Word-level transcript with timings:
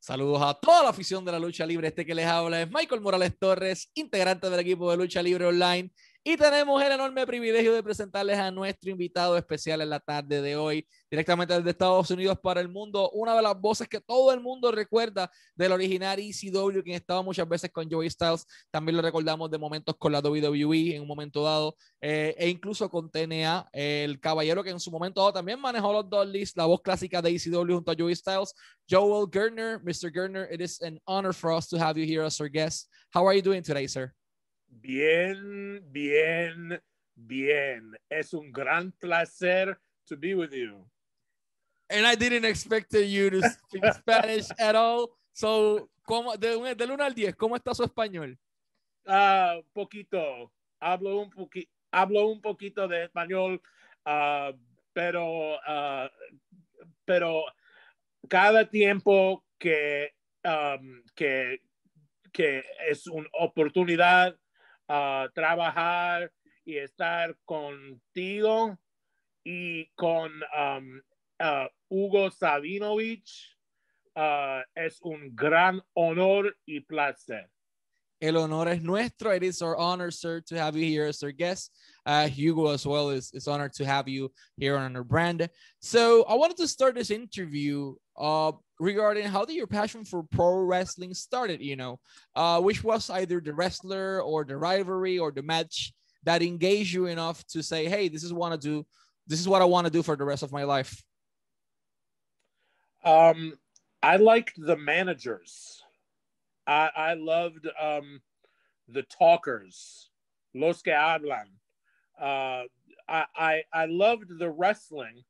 Saludos 0.00 0.40
a 0.40 0.54
toda 0.54 0.82
la 0.82 0.88
afición 0.88 1.26
de 1.26 1.32
la 1.32 1.38
lucha 1.38 1.66
libre. 1.66 1.88
Este 1.88 2.06
que 2.06 2.14
les 2.14 2.24
habla 2.26 2.62
es 2.62 2.70
Michael 2.70 3.02
Morales 3.02 3.38
Torres, 3.38 3.90
integrante 3.92 4.48
del 4.48 4.60
equipo 4.60 4.90
de 4.90 4.96
lucha 4.96 5.22
libre 5.22 5.44
online 5.44 5.92
y 6.22 6.36
tenemos 6.36 6.82
el 6.82 6.92
enorme 6.92 7.26
privilegio 7.26 7.72
de 7.72 7.82
presentarles 7.82 8.38
a 8.38 8.50
nuestro 8.50 8.90
invitado 8.90 9.38
especial 9.38 9.80
en 9.80 9.88
la 9.88 10.00
tarde 10.00 10.42
de 10.42 10.54
hoy, 10.54 10.86
directamente 11.10 11.54
desde 11.54 11.70
Estados 11.70 12.10
Unidos 12.10 12.38
para 12.42 12.60
el 12.60 12.68
mundo, 12.68 13.10
una 13.12 13.34
de 13.34 13.42
las 13.42 13.58
voces 13.58 13.88
que 13.88 14.00
todo 14.00 14.32
el 14.32 14.40
mundo 14.40 14.70
recuerda 14.70 15.30
del 15.54 15.72
original 15.72 16.18
ECW, 16.18 16.82
quien 16.82 16.96
estaba 16.96 17.22
muchas 17.22 17.48
veces 17.48 17.70
con 17.70 17.90
Joey 17.90 18.10
Styles, 18.10 18.44
también 18.70 18.96
lo 18.96 19.02
recordamos 19.02 19.50
de 19.50 19.58
momentos 19.58 19.96
con 19.98 20.12
la 20.12 20.20
WWE 20.20 20.96
en 20.96 21.02
un 21.02 21.08
momento 21.08 21.42
dado, 21.42 21.74
eh, 22.00 22.34
e 22.36 22.48
incluso 22.48 22.90
con 22.90 23.10
TNA, 23.10 23.68
el 23.72 24.20
caballero 24.20 24.62
que 24.62 24.70
en 24.70 24.80
su 24.80 24.90
momento 24.90 25.20
dado 25.20 25.32
también 25.32 25.58
manejó 25.58 25.92
los 25.92 26.08
Dudleys, 26.08 26.54
la 26.54 26.66
voz 26.66 26.82
clásica 26.82 27.22
de 27.22 27.30
ECW 27.30 27.74
junto 27.74 27.92
a 27.92 27.94
Joey 27.98 28.14
Styles, 28.14 28.54
Joel 28.88 29.28
Gerner. 29.32 29.80
Mr. 29.82 30.12
Gerner, 30.12 30.48
it 30.52 30.60
is 30.60 30.80
an 30.82 30.98
honor 31.06 31.32
for 31.32 31.52
us 31.52 31.68
to 31.68 31.78
have 31.78 31.96
you 31.98 32.04
here 32.04 32.22
as 32.22 32.40
our 32.40 32.48
guest. 32.48 32.88
How 33.14 33.26
are 33.26 33.34
you 33.34 33.42
doing 33.42 33.62
today, 33.62 33.86
sir? 33.86 34.12
Bien, 34.70 35.80
bien, 35.90 36.80
bien. 37.14 37.98
Es 38.08 38.32
un 38.32 38.52
gran 38.52 38.92
placer 38.92 39.78
to 40.06 40.16
be 40.16 40.34
with 40.34 40.52
you. 40.52 40.86
And 41.90 42.06
I 42.06 42.14
didn't 42.14 42.44
expect 42.44 42.92
you 42.94 43.30
to 43.30 43.42
speak 43.42 43.84
Spanish 43.94 44.46
at 44.58 44.76
all. 44.76 45.10
So, 45.32 45.90
¿cómo, 46.04 46.36
de, 46.36 46.74
del 46.74 46.90
1 46.92 47.04
al 47.04 47.14
10, 47.14 47.34
¿cómo 47.34 47.56
está 47.56 47.74
su 47.74 47.82
español? 47.82 48.38
Uh, 49.06 49.62
poquito. 49.72 50.52
Hablo 50.80 51.20
un, 51.20 51.30
poqui 51.30 51.68
hablo 51.90 52.28
un 52.28 52.40
poquito 52.40 52.86
de 52.86 53.04
español, 53.04 53.60
uh, 54.06 54.56
pero, 54.92 55.56
uh, 55.56 56.08
pero 57.04 57.44
cada 58.28 58.68
tiempo 58.68 59.44
que, 59.58 60.14
um, 60.44 61.02
que, 61.14 61.60
que 62.32 62.64
es 62.88 63.06
una 63.08 63.28
oportunidad 63.32 64.38
uh, 64.90 65.28
trabajar 65.34 66.30
y 66.64 66.76
estar 66.78 67.36
contigo 67.46 68.76
y 69.44 69.88
con 69.96 70.32
um, 70.58 71.00
uh, 71.40 71.66
Hugo 71.88 72.30
Savinovich. 72.30 73.56
Uh, 74.16 74.62
es 74.74 74.98
un 75.02 75.30
gran 75.34 75.80
honor 75.94 76.52
y 76.66 76.80
placer. 76.80 77.48
El 78.20 78.36
honor 78.36 78.68
es 78.68 78.82
nuestro. 78.82 79.30
It 79.30 79.42
is 79.42 79.62
our 79.62 79.76
honor, 79.76 80.10
sir, 80.10 80.42
to 80.48 80.58
have 80.58 80.76
you 80.76 80.84
here 80.84 81.06
as 81.06 81.22
our 81.22 81.30
guest. 81.30 81.70
Uh, 82.04 82.26
Hugo, 82.26 82.66
as 82.66 82.84
well, 82.84 83.10
is, 83.10 83.30
is 83.32 83.48
honored 83.48 83.72
to 83.74 83.86
have 83.86 84.08
you 84.08 84.30
here 84.58 84.76
on 84.76 84.94
our 84.94 85.04
brand. 85.04 85.48
So, 85.80 86.24
I 86.24 86.34
wanted 86.34 86.58
to 86.58 86.68
start 86.68 86.96
this 86.96 87.10
interview 87.10 87.94
uh, 88.18 88.52
regarding 88.80 89.26
how 89.26 89.44
did 89.44 89.54
your 89.54 89.66
passion 89.66 90.04
for 90.04 90.22
pro 90.22 90.56
wrestling 90.60 91.12
started, 91.12 91.60
you 91.60 91.76
know, 91.76 92.00
uh, 92.34 92.60
which 92.60 92.82
was 92.82 93.10
either 93.10 93.38
the 93.38 93.52
wrestler 93.52 94.22
or 94.22 94.42
the 94.42 94.56
rivalry 94.56 95.18
or 95.18 95.30
the 95.30 95.42
match 95.42 95.92
that 96.24 96.42
engaged 96.42 96.92
you 96.92 97.06
enough 97.06 97.46
to 97.48 97.62
say, 97.62 97.86
hey, 97.86 98.08
this 98.08 98.24
is 98.24 98.32
what 98.32 98.52
I 98.52 98.56
do. 98.56 98.84
This 99.26 99.38
is 99.38 99.46
what 99.46 99.62
I 99.62 99.66
want 99.66 99.86
to 99.86 99.92
do 99.92 100.02
for 100.02 100.16
the 100.16 100.24
rest 100.24 100.42
of 100.42 100.50
my 100.50 100.64
life. 100.64 101.02
Um, 103.04 103.52
I 104.02 104.16
liked 104.16 104.54
the 104.56 104.76
managers. 104.76 105.82
I, 106.66 106.90
I 106.96 107.14
loved 107.14 107.68
um, 107.80 108.20
the 108.88 109.02
talkers, 109.02 110.08
los 110.54 110.80
que 110.80 110.92
hablan. 110.92 111.46
Uh, 112.20 112.64
I, 113.08 113.24
I, 113.36 113.62
I 113.72 113.86
loved 113.86 114.38
the 114.38 114.50
wrestling 114.50 115.22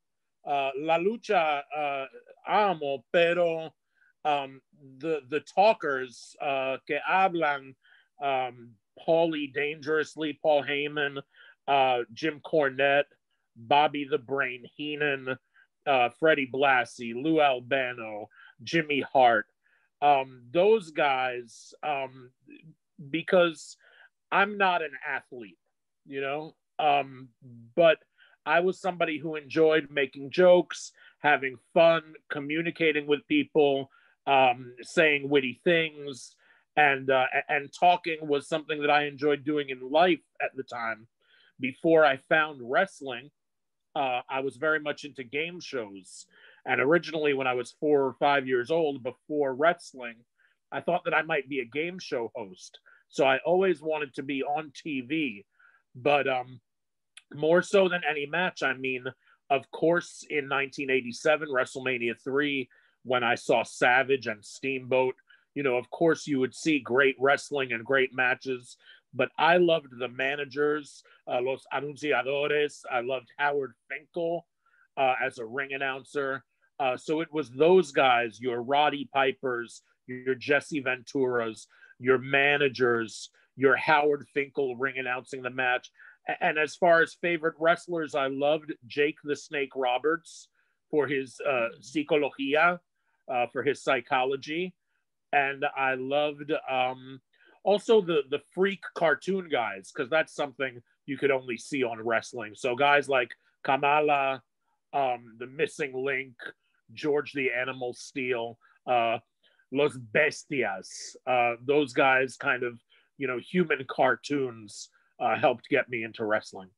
uh, 0.46 0.70
la 0.78 0.98
lucha 0.98 1.62
uh, 1.77 2.06
amo, 2.46 3.05
pero 3.12 3.72
um, 4.24 4.60
the 4.98 5.20
the 5.28 5.41
talkers 5.41 6.36
uh, 6.41 6.77
que 6.86 6.98
hablan, 7.08 7.74
um, 8.22 8.70
Paulie 8.98 9.52
dangerously, 9.52 10.38
Paul 10.42 10.64
Heyman, 10.64 11.19
uh, 11.69 11.98
Jim 12.12 12.41
Cornette, 12.44 13.04
Bobby 13.56 14.06
the 14.10 14.19
Brain 14.19 14.64
Heenan, 14.76 15.37
uh, 15.87 16.09
Freddie 16.19 16.50
Blassie, 16.53 17.14
Lou 17.14 17.41
Albano, 17.41 18.28
Jimmy 18.62 19.04
Hart. 19.12 19.47
Um, 20.03 20.43
those 20.50 20.91
guys, 20.91 21.75
um, 21.82 22.31
because 23.10 23.76
I'm 24.32 24.56
not 24.56 24.82
an 24.82 24.93
athlete, 25.06 25.59
you 26.06 26.20
know, 26.20 26.54
um, 26.78 27.28
but 27.76 27.98
I 28.46 28.60
was 28.60 28.80
somebody 28.80 29.18
who 29.18 29.36
enjoyed 29.36 29.88
making 29.90 30.30
jokes, 30.30 30.92
having 31.18 31.56
fun, 31.74 32.02
communicating 32.30 33.06
with 33.06 33.26
people, 33.28 33.90
um, 34.26 34.74
saying 34.82 35.28
witty 35.28 35.60
things, 35.64 36.34
and 36.76 37.10
uh, 37.10 37.26
and 37.48 37.72
talking 37.72 38.18
was 38.22 38.48
something 38.48 38.80
that 38.80 38.90
I 38.90 39.06
enjoyed 39.06 39.44
doing 39.44 39.70
in 39.70 39.90
life 39.90 40.22
at 40.42 40.54
the 40.56 40.62
time. 40.62 41.06
Before 41.58 42.04
I 42.04 42.16
found 42.16 42.60
wrestling, 42.62 43.30
uh, 43.94 44.20
I 44.28 44.40
was 44.40 44.56
very 44.56 44.80
much 44.80 45.04
into 45.04 45.24
game 45.24 45.60
shows. 45.60 46.26
And 46.64 46.80
originally, 46.80 47.34
when 47.34 47.46
I 47.46 47.54
was 47.54 47.74
four 47.80 48.04
or 48.06 48.14
five 48.14 48.46
years 48.46 48.70
old, 48.70 49.02
before 49.02 49.54
wrestling, 49.54 50.16
I 50.72 50.80
thought 50.80 51.04
that 51.04 51.14
I 51.14 51.22
might 51.22 51.48
be 51.48 51.60
a 51.60 51.64
game 51.64 51.98
show 51.98 52.30
host. 52.34 52.78
So 53.08 53.26
I 53.26 53.38
always 53.44 53.82
wanted 53.82 54.14
to 54.14 54.22
be 54.22 54.42
on 54.42 54.70
TV. 54.70 55.44
But 55.94 56.28
um, 56.28 56.60
more 57.34 57.62
so 57.62 57.88
than 57.88 58.02
any 58.08 58.26
match. 58.26 58.62
I 58.62 58.74
mean, 58.74 59.04
of 59.50 59.70
course, 59.70 60.24
in 60.28 60.48
1987, 60.48 61.48
WrestleMania 61.48 62.14
3, 62.22 62.68
when 63.04 63.24
I 63.24 63.34
saw 63.34 63.62
Savage 63.62 64.26
and 64.26 64.44
Steamboat, 64.44 65.14
you 65.54 65.62
know, 65.62 65.76
of 65.76 65.90
course, 65.90 66.26
you 66.26 66.38
would 66.38 66.54
see 66.54 66.78
great 66.78 67.16
wrestling 67.19 67.72
and 67.72 67.84
great 67.84 68.14
matches. 68.14 68.76
But 69.12 69.30
I 69.36 69.56
loved 69.56 69.88
the 69.98 70.08
managers, 70.08 71.02
uh, 71.26 71.40
Los 71.42 71.64
Anunciadores. 71.72 72.82
I 72.90 73.00
loved 73.00 73.26
Howard 73.38 73.72
Finkel 73.88 74.46
uh, 74.96 75.14
as 75.22 75.38
a 75.38 75.44
ring 75.44 75.72
announcer. 75.72 76.44
Uh, 76.78 76.96
so 76.96 77.20
it 77.20 77.28
was 77.32 77.50
those 77.50 77.90
guys, 77.90 78.40
your 78.40 78.62
Roddy 78.62 79.08
Pipers, 79.12 79.82
your 80.06 80.34
Jesse 80.34 80.82
Venturas, 80.82 81.66
your 81.98 82.19
managers, 82.19 83.30
your 83.56 83.76
Howard 83.76 84.26
Finkel 84.32 84.76
ring 84.76 84.94
announcing 84.98 85.42
the 85.42 85.50
match. 85.50 85.90
And 86.41 86.58
as 86.58 86.76
far 86.76 87.02
as 87.02 87.14
favorite 87.14 87.54
wrestlers, 87.58 88.14
I 88.14 88.28
loved 88.28 88.72
Jake 88.86 89.16
the 89.24 89.36
Snake 89.36 89.72
Roberts 89.74 90.48
for 90.91 91.06
his 91.06 91.41
uh, 91.48 91.68
psicología, 91.80 92.78
uh, 93.28 93.46
for 93.52 93.62
his 93.62 93.82
psychology, 93.82 94.74
and 95.32 95.64
I 95.76 95.94
loved 95.94 96.52
um, 96.69 97.20
also 97.62 98.00
the 98.00 98.22
the 98.30 98.40
freak 98.52 98.82
cartoon 98.94 99.48
guys 99.48 99.92
because 99.94 100.10
that's 100.10 100.34
something 100.34 100.82
you 101.06 101.16
could 101.16 101.30
only 101.30 101.56
see 101.56 101.84
on 101.84 102.04
wrestling. 102.04 102.52
So 102.54 102.74
guys 102.74 103.08
like 103.08 103.30
Kamala, 103.62 104.42
um, 104.92 105.36
the 105.38 105.46
Missing 105.46 105.92
Link, 105.94 106.34
George 106.92 107.32
the 107.32 107.50
Animal 107.52 107.94
Steele, 107.94 108.58
uh, 108.86 109.19
Los 109.72 109.96
Bestias, 109.96 111.16
uh, 111.26 111.54
those 111.64 111.92
guys 111.92 112.36
kind 112.36 112.62
of 112.62 112.78
you 113.16 113.28
know 113.28 113.38
human 113.38 113.84
cartoons 113.88 114.88
uh, 115.20 115.38
helped 115.38 115.69
get 115.69 115.88
me 115.88 116.04
into 116.04 116.25
wrestling. 116.25 116.70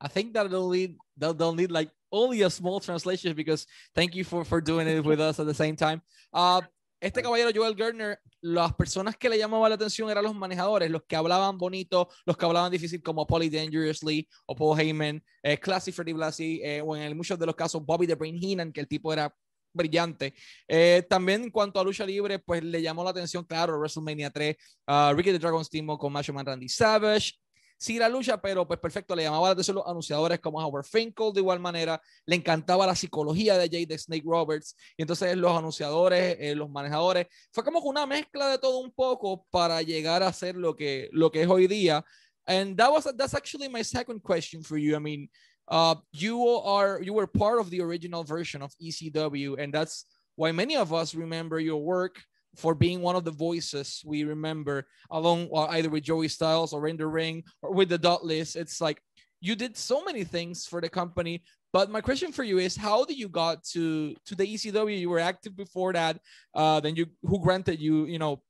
I 0.00 0.08
think 0.08 0.32
that 0.34 0.50
they'll 0.50 0.70
need 0.70 0.96
they'll, 1.16 1.34
they'll 1.34 1.54
need 1.54 1.70
like 1.70 1.90
only 2.12 2.42
a 2.42 2.50
small 2.50 2.80
translation 2.80 3.34
because 3.34 3.66
thank 3.94 4.14
you 4.14 4.24
for, 4.24 4.44
for 4.44 4.60
doing 4.60 4.86
it 4.86 5.04
with 5.04 5.20
us 5.20 5.40
at 5.40 5.46
the 5.46 5.54
same 5.54 5.76
time. 5.76 6.00
Uh, 6.32 6.62
este 7.00 7.22
caballero 7.22 7.50
Joel 7.54 7.74
Gardner, 7.74 8.18
las 8.40 8.74
personas 8.74 9.16
que 9.16 9.28
le 9.28 9.38
llamaban 9.38 9.70
la 9.70 9.76
atención 9.76 10.10
eran 10.10 10.24
los 10.24 10.34
manejadores, 10.34 10.90
los 10.90 11.02
que 11.04 11.14
hablaban 11.14 11.56
bonito, 11.56 12.08
los 12.26 12.36
que 12.36 12.44
hablaban 12.44 12.72
difícil 12.72 13.00
como 13.02 13.24
Polly 13.24 13.48
Dangerously 13.48 14.28
o 14.46 14.54
Paul 14.56 14.80
Heyman, 14.80 15.22
eh, 15.42 15.58
Classy 15.58 15.92
Freddy 15.92 16.12
Blassie, 16.12 16.60
eh, 16.64 16.82
o 16.82 16.96
en 16.96 17.16
muchos 17.16 17.38
de 17.38 17.46
los 17.46 17.54
casos 17.54 17.84
Bobby 17.84 18.06
the 18.06 18.16
Brain 18.16 18.36
Heenan, 18.40 18.72
que 18.72 18.80
el 18.80 18.88
tipo 18.88 19.12
era 19.12 19.32
brillante. 19.72 20.34
Eh, 20.66 21.04
también 21.08 21.44
en 21.44 21.50
cuanto 21.50 21.78
a 21.78 21.84
lucha 21.84 22.04
libre, 22.04 22.40
pues 22.40 22.64
le 22.64 22.82
llamó 22.82 23.04
la 23.04 23.10
atención, 23.10 23.44
claro, 23.44 23.78
WrestleMania 23.78 24.30
3, 24.30 24.56
uh, 24.88 25.14
Ricky 25.14 25.30
the 25.30 25.38
Dragon 25.38 25.64
Steamboat 25.64 26.00
con 26.00 26.12
Macho 26.12 26.32
Man 26.32 26.46
Randy 26.46 26.68
Savage, 26.68 27.38
sí 27.78 27.98
la 27.98 28.08
lucha, 28.08 28.40
pero 28.40 28.66
pues 28.66 28.78
perfecto, 28.78 29.14
le 29.16 29.22
llamaba 29.22 29.48
la 29.48 29.52
atención 29.52 29.76
los 29.76 29.86
anunciadores 29.86 30.40
como 30.40 30.58
Howard 30.58 30.84
Finkel 30.84 31.32
de 31.32 31.40
igual 31.40 31.60
manera, 31.60 32.00
le 32.26 32.36
encantaba 32.36 32.86
la 32.86 32.94
psicología 32.94 33.56
de 33.56 33.68
Jay 33.68 33.86
de 33.86 33.96
Snake 33.96 34.24
Roberts, 34.26 34.76
y 34.96 35.02
entonces 35.02 35.36
los 35.36 35.56
anunciadores, 35.56 36.36
eh, 36.40 36.54
los 36.54 36.68
manejadores, 36.68 37.26
fue 37.52 37.64
como 37.64 37.80
una 37.80 38.04
mezcla 38.04 38.48
de 38.48 38.58
todo 38.58 38.78
un 38.78 38.92
poco 38.92 39.46
para 39.50 39.80
llegar 39.80 40.22
a 40.22 40.32
ser 40.32 40.56
lo 40.56 40.74
que, 40.74 41.08
lo 41.12 41.30
que 41.30 41.42
es 41.42 41.48
hoy 41.48 41.66
día. 41.66 42.04
And 42.46 42.76
that 42.78 42.90
was 42.90 43.04
that's 43.04 43.34
actually 43.34 43.68
my 43.68 43.84
second 43.84 44.22
question 44.22 44.62
for 44.62 44.78
you. 44.78 44.96
I 44.96 45.00
mean, 45.00 45.28
uh, 45.68 45.96
you 46.12 46.42
are 46.64 46.98
you 47.02 47.12
were 47.12 47.26
part 47.26 47.60
of 47.60 47.68
the 47.68 47.82
original 47.82 48.24
version 48.24 48.62
of 48.62 48.72
ECW, 48.80 49.62
and 49.62 49.72
that's 49.72 50.06
why 50.34 50.50
many 50.50 50.74
of 50.74 50.92
us 50.92 51.14
remember 51.14 51.60
your 51.60 51.76
work 51.76 52.24
for 52.58 52.74
being 52.74 53.00
one 53.00 53.14
of 53.14 53.24
the 53.24 53.30
voices 53.30 54.02
we 54.04 54.24
remember 54.24 54.84
along 55.10 55.48
uh, 55.54 55.66
either 55.78 55.88
with 55.88 56.02
Joey 56.02 56.26
Styles 56.26 56.72
or 56.72 56.88
in 56.88 56.96
the 56.96 57.06
ring 57.06 57.44
or 57.62 57.72
with 57.72 57.88
the 57.88 57.98
Dudleys. 57.98 58.56
It's 58.56 58.80
like 58.80 59.00
you 59.40 59.54
did 59.54 59.76
so 59.76 60.04
many 60.04 60.24
things 60.24 60.66
for 60.66 60.80
the 60.80 60.88
company, 60.88 61.42
But 61.70 61.90
my 61.90 62.00
question 62.00 62.32
for 62.32 62.44
you 62.44 62.58
is, 62.58 62.76
how 62.76 63.04
did 63.04 63.18
you 63.18 63.28
got 63.28 63.62
to 63.74 64.16
to 64.28 64.34
the 64.34 64.46
ECW? 64.46 64.98
You 64.98 65.10
were 65.10 65.20
active 65.20 65.54
before 65.54 65.92
that. 65.92 66.16
Uh, 66.54 66.80
then 66.80 66.96
you 66.96 67.06
who 67.22 67.38
granted 67.38 67.78
you 67.78 68.06
you 68.06 68.18
know 68.18 68.40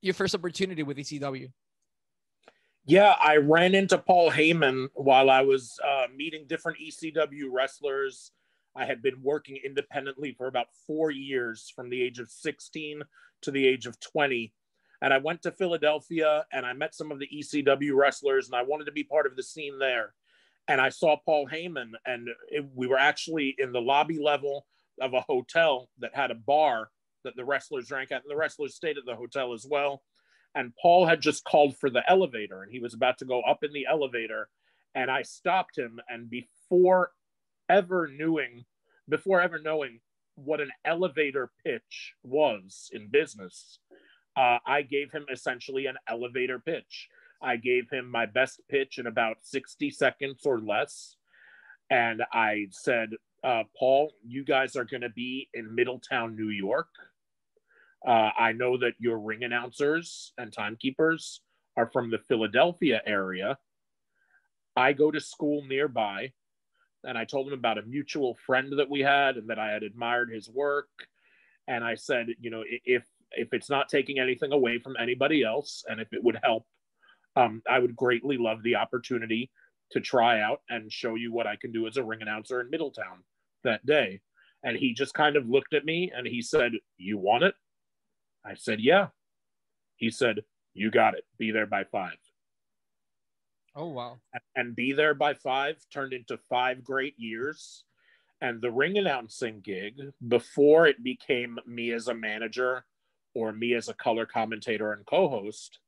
your 0.00 0.14
first 0.14 0.34
opportunity 0.34 0.82
with 0.82 0.96
ECW? 0.96 1.52
Yeah, 2.84 3.14
I 3.22 3.36
ran 3.36 3.76
into 3.76 3.98
Paul 3.98 4.32
Heyman 4.32 4.88
while 4.94 5.28
I 5.30 5.42
was 5.42 5.78
uh, 5.84 6.06
meeting 6.16 6.46
different 6.48 6.78
ECW 6.80 7.46
wrestlers. 7.52 8.32
I 8.74 8.86
had 8.86 9.02
been 9.02 9.22
working 9.22 9.58
independently 9.64 10.32
for 10.32 10.46
about 10.46 10.68
four 10.86 11.10
years 11.10 11.72
from 11.74 11.90
the 11.90 12.02
age 12.02 12.18
of 12.18 12.30
16 12.30 13.02
to 13.42 13.50
the 13.50 13.66
age 13.66 13.86
of 13.86 14.00
20. 14.00 14.52
And 15.02 15.12
I 15.12 15.18
went 15.18 15.42
to 15.42 15.50
Philadelphia 15.50 16.46
and 16.52 16.64
I 16.64 16.72
met 16.72 16.94
some 16.94 17.10
of 17.10 17.18
the 17.18 17.28
ECW 17.34 17.94
wrestlers 17.94 18.46
and 18.46 18.56
I 18.56 18.62
wanted 18.62 18.84
to 18.84 18.92
be 18.92 19.04
part 19.04 19.26
of 19.26 19.36
the 19.36 19.42
scene 19.42 19.78
there. 19.78 20.14
And 20.68 20.80
I 20.80 20.90
saw 20.90 21.16
Paul 21.16 21.48
Heyman, 21.48 21.90
and 22.06 22.28
it, 22.48 22.64
we 22.74 22.86
were 22.86 22.98
actually 22.98 23.56
in 23.58 23.72
the 23.72 23.80
lobby 23.80 24.20
level 24.20 24.66
of 25.00 25.12
a 25.12 25.20
hotel 25.20 25.88
that 25.98 26.14
had 26.14 26.30
a 26.30 26.36
bar 26.36 26.90
that 27.24 27.34
the 27.36 27.44
wrestlers 27.44 27.88
drank 27.88 28.12
at, 28.12 28.22
and 28.22 28.30
the 28.30 28.36
wrestlers 28.36 28.76
stayed 28.76 28.96
at 28.96 29.04
the 29.04 29.16
hotel 29.16 29.52
as 29.54 29.66
well. 29.68 30.02
And 30.54 30.72
Paul 30.80 31.06
had 31.06 31.20
just 31.20 31.44
called 31.44 31.76
for 31.78 31.90
the 31.90 32.08
elevator, 32.08 32.62
and 32.62 32.70
he 32.70 32.78
was 32.78 32.94
about 32.94 33.18
to 33.18 33.24
go 33.24 33.40
up 33.42 33.64
in 33.64 33.72
the 33.72 33.86
elevator, 33.90 34.48
and 34.94 35.10
I 35.10 35.22
stopped 35.22 35.76
him. 35.76 35.98
And 36.08 36.30
before 36.30 37.10
ever 37.72 38.06
knowing, 38.06 38.64
before 39.08 39.40
ever 39.40 39.58
knowing 39.58 40.00
what 40.34 40.60
an 40.60 40.70
elevator 40.84 41.50
pitch 41.64 42.12
was 42.22 42.90
in 42.92 43.08
business, 43.08 43.78
uh, 44.36 44.58
I 44.66 44.82
gave 44.82 45.10
him 45.10 45.24
essentially 45.32 45.86
an 45.86 45.96
elevator 46.06 46.58
pitch. 46.58 47.08
I 47.40 47.56
gave 47.56 47.90
him 47.90 48.10
my 48.10 48.26
best 48.26 48.60
pitch 48.68 48.98
in 48.98 49.06
about 49.06 49.38
60 49.40 49.90
seconds 49.90 50.42
or 50.44 50.60
less. 50.60 51.16
And 51.90 52.22
I 52.32 52.68
said, 52.70 53.10
uh, 53.42 53.64
Paul, 53.76 54.12
you 54.26 54.44
guys 54.44 54.76
are 54.76 54.84
going 54.84 55.00
to 55.00 55.10
be 55.10 55.48
in 55.54 55.74
Middletown, 55.74 56.36
New 56.36 56.50
York. 56.50 56.88
Uh, 58.06 58.30
I 58.38 58.52
know 58.52 58.76
that 58.78 58.94
your 58.98 59.18
ring 59.18 59.44
announcers 59.44 60.32
and 60.36 60.52
timekeepers 60.52 61.40
are 61.76 61.90
from 61.92 62.10
the 62.10 62.18
Philadelphia 62.18 63.00
area. 63.06 63.58
I 64.76 64.92
go 64.92 65.10
to 65.10 65.20
school 65.20 65.64
nearby, 65.66 66.32
and 67.04 67.18
I 67.18 67.24
told 67.24 67.48
him 67.48 67.54
about 67.54 67.78
a 67.78 67.82
mutual 67.82 68.36
friend 68.46 68.72
that 68.78 68.90
we 68.90 69.00
had 69.00 69.36
and 69.36 69.48
that 69.50 69.58
I 69.58 69.70
had 69.70 69.82
admired 69.82 70.30
his 70.30 70.48
work. 70.48 70.88
And 71.68 71.84
I 71.84 71.94
said, 71.94 72.26
you 72.40 72.50
know, 72.50 72.62
if 72.66 73.04
if 73.32 73.52
it's 73.52 73.70
not 73.70 73.88
taking 73.88 74.18
anything 74.18 74.52
away 74.52 74.78
from 74.78 74.96
anybody 75.00 75.42
else, 75.42 75.84
and 75.88 76.00
if 76.00 76.12
it 76.12 76.22
would 76.22 76.38
help, 76.42 76.66
um, 77.36 77.62
I 77.68 77.78
would 77.78 77.96
greatly 77.96 78.36
love 78.36 78.62
the 78.62 78.76
opportunity 78.76 79.50
to 79.92 80.00
try 80.00 80.40
out 80.40 80.60
and 80.68 80.92
show 80.92 81.14
you 81.14 81.32
what 81.32 81.46
I 81.46 81.56
can 81.56 81.72
do 81.72 81.86
as 81.86 81.96
a 81.96 82.04
ring 82.04 82.22
announcer 82.22 82.60
in 82.60 82.70
Middletown 82.70 83.24
that 83.64 83.84
day. 83.86 84.20
And 84.64 84.76
he 84.76 84.94
just 84.94 85.14
kind 85.14 85.36
of 85.36 85.48
looked 85.48 85.74
at 85.74 85.84
me 85.84 86.12
and 86.14 86.26
he 86.26 86.42
said, 86.42 86.72
You 86.98 87.18
want 87.18 87.44
it? 87.44 87.54
I 88.44 88.54
said, 88.54 88.80
Yeah. 88.80 89.08
He 89.96 90.10
said, 90.10 90.42
You 90.74 90.90
got 90.90 91.14
it. 91.14 91.24
Be 91.38 91.50
there 91.50 91.66
by 91.66 91.84
five. 91.84 92.16
Oh, 93.74 93.88
wow. 93.88 94.18
And 94.54 94.76
be 94.76 94.92
there 94.92 95.14
by 95.14 95.34
five 95.34 95.76
turned 95.90 96.12
into 96.12 96.36
five 96.36 96.84
great 96.84 97.14
years. 97.18 97.84
And 98.40 98.60
the 98.60 98.70
ring 98.70 98.98
announcing 98.98 99.60
gig, 99.60 99.94
before 100.26 100.86
it 100.86 101.02
became 101.02 101.58
me 101.66 101.92
as 101.92 102.08
a 102.08 102.14
manager 102.14 102.84
or 103.34 103.52
me 103.52 103.74
as 103.74 103.88
a 103.88 103.94
color 103.94 104.26
commentator 104.26 104.92
and 104.92 105.06
co 105.06 105.28
host, 105.28 105.78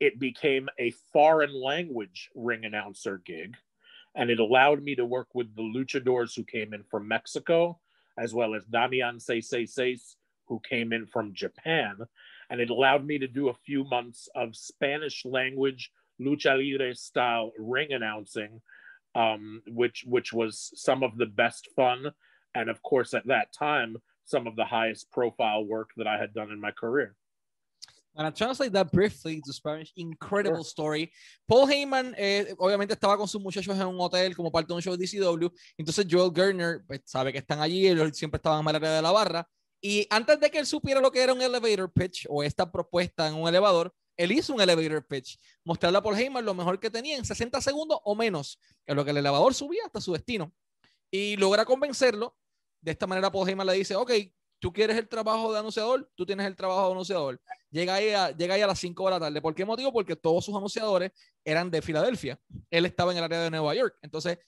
it 0.00 0.18
became 0.18 0.68
a 0.78 0.90
foreign 1.12 1.54
language 1.54 2.30
ring 2.34 2.64
announcer 2.64 3.18
gig. 3.18 3.56
And 4.14 4.30
it 4.30 4.40
allowed 4.40 4.82
me 4.82 4.94
to 4.96 5.04
work 5.06 5.28
with 5.34 5.54
the 5.54 5.62
luchadors 5.62 6.34
who 6.34 6.44
came 6.44 6.74
in 6.74 6.82
from 6.82 7.06
Mexico, 7.06 7.78
as 8.18 8.34
well 8.34 8.54
as 8.54 8.64
Damian 8.64 9.20
666 9.20 10.16
who 10.46 10.60
came 10.68 10.92
in 10.92 11.06
from 11.06 11.32
Japan. 11.32 11.98
And 12.50 12.60
it 12.60 12.70
allowed 12.70 13.06
me 13.06 13.18
to 13.18 13.28
do 13.28 13.48
a 13.48 13.54
few 13.54 13.84
months 13.84 14.28
of 14.34 14.56
Spanish 14.56 15.24
language 15.24 15.92
lucha 16.20 16.56
libre 16.56 16.94
style 16.94 17.52
ring 17.58 17.92
announcing, 17.92 18.60
um, 19.14 19.62
which 19.66 20.04
which 20.06 20.32
was 20.32 20.70
some 20.74 21.02
of 21.02 21.16
the 21.16 21.26
best 21.26 21.68
fun, 21.74 22.12
and 22.54 22.68
of 22.68 22.82
course 22.82 23.14
at 23.14 23.26
that 23.26 23.52
time 23.52 23.96
some 24.24 24.46
of 24.46 24.54
the 24.56 24.64
highest 24.64 25.10
profile 25.10 25.64
work 25.64 25.90
that 25.96 26.06
I 26.06 26.16
had 26.16 26.32
done 26.32 26.50
in 26.52 26.60
my 26.60 26.70
career. 26.70 27.16
And 28.16 28.26
I 28.26 28.30
translate 28.30 28.72
that 28.72 28.90
briefly 28.90 29.40
to 29.40 29.52
Spanish. 29.52 29.92
Incredible 29.96 30.64
story. 30.64 31.12
Paul 31.46 31.66
Heyman, 31.66 32.14
eh, 32.18 32.54
obviamente, 32.58 32.94
estaba 32.94 33.16
con 33.16 33.28
sus 33.28 33.40
muchachos 33.40 33.78
en 33.78 33.86
un 33.86 34.00
hotel 34.00 34.34
como 34.34 34.50
parte 34.50 34.68
de 34.68 34.74
un 34.74 34.82
show 34.82 34.96
de 34.96 35.06
DCW. 35.06 35.48
Entonces, 35.78 36.06
Joel 36.10 36.32
Gertner 36.34 36.82
pues, 36.86 37.02
sabe 37.04 37.32
que 37.32 37.38
están 37.38 37.60
allí, 37.60 37.86
ellos 37.86 38.10
siempre 38.16 38.38
estaban 38.38 38.60
en 38.60 38.64
la 38.64 38.70
área 38.78 38.96
de 38.96 39.02
la 39.02 39.12
barra. 39.12 39.48
Y 39.80 40.06
antes 40.10 40.38
de 40.40 40.50
que 40.50 40.58
él 40.58 40.66
supiera 40.66 41.00
lo 41.00 41.10
que 41.10 41.22
era 41.22 41.32
un 41.32 41.40
elevator 41.40 41.90
pitch 41.90 42.26
o 42.28 42.42
esta 42.42 42.70
propuesta 42.70 43.28
en 43.28 43.34
un 43.34 43.48
elevador, 43.48 43.94
él 44.16 44.32
hizo 44.32 44.54
un 44.54 44.60
elevator 44.60 45.06
pitch, 45.06 45.38
mostrarle 45.64 45.98
a 45.98 46.02
Paul 46.02 46.16
Heyman 46.16 46.44
lo 46.44 46.54
mejor 46.54 46.78
que 46.78 46.90
tenía 46.90 47.16
en 47.16 47.24
60 47.24 47.60
segundos 47.60 47.98
o 48.04 48.14
menos, 48.14 48.58
en 48.86 48.96
lo 48.96 49.04
que 49.04 49.10
el 49.10 49.16
elevador 49.16 49.54
subía 49.54 49.82
hasta 49.86 50.00
su 50.00 50.12
destino. 50.12 50.52
Y 51.10 51.36
logra 51.36 51.64
convencerlo. 51.64 52.36
De 52.80 52.92
esta 52.92 53.06
manera, 53.06 53.30
Paul 53.30 53.48
Heyman 53.48 53.66
le 53.66 53.74
dice: 53.74 53.96
Ok, 53.96 54.12
tú 54.60 54.72
quieres 54.72 54.96
el 54.96 55.08
trabajo 55.08 55.52
de 55.52 55.58
anunciador, 55.58 56.10
tú 56.14 56.24
tienes 56.24 56.46
el 56.46 56.54
trabajo 56.54 56.86
de 56.86 56.92
anunciador. 56.92 57.40
Llega 57.70 57.94
ahí 57.94 58.10
a, 58.10 58.30
llega 58.30 58.54
ahí 58.54 58.62
a 58.62 58.66
las 58.66 58.78
5 58.78 59.04
de 59.04 59.10
la 59.10 59.20
tarde. 59.20 59.40
¿Por 59.40 59.54
qué 59.54 59.64
motivo? 59.64 59.92
Porque 59.92 60.16
todos 60.16 60.44
sus 60.44 60.54
anunciadores 60.54 61.10
eran 61.44 61.70
de 61.70 61.82
Filadelfia. 61.82 62.38
Él 62.70 62.86
estaba 62.86 63.12
en 63.12 63.18
el 63.18 63.24
área 63.24 63.40
de 63.40 63.50
Nueva 63.50 63.74
York. 63.74 63.96
Entonces, 64.02 64.38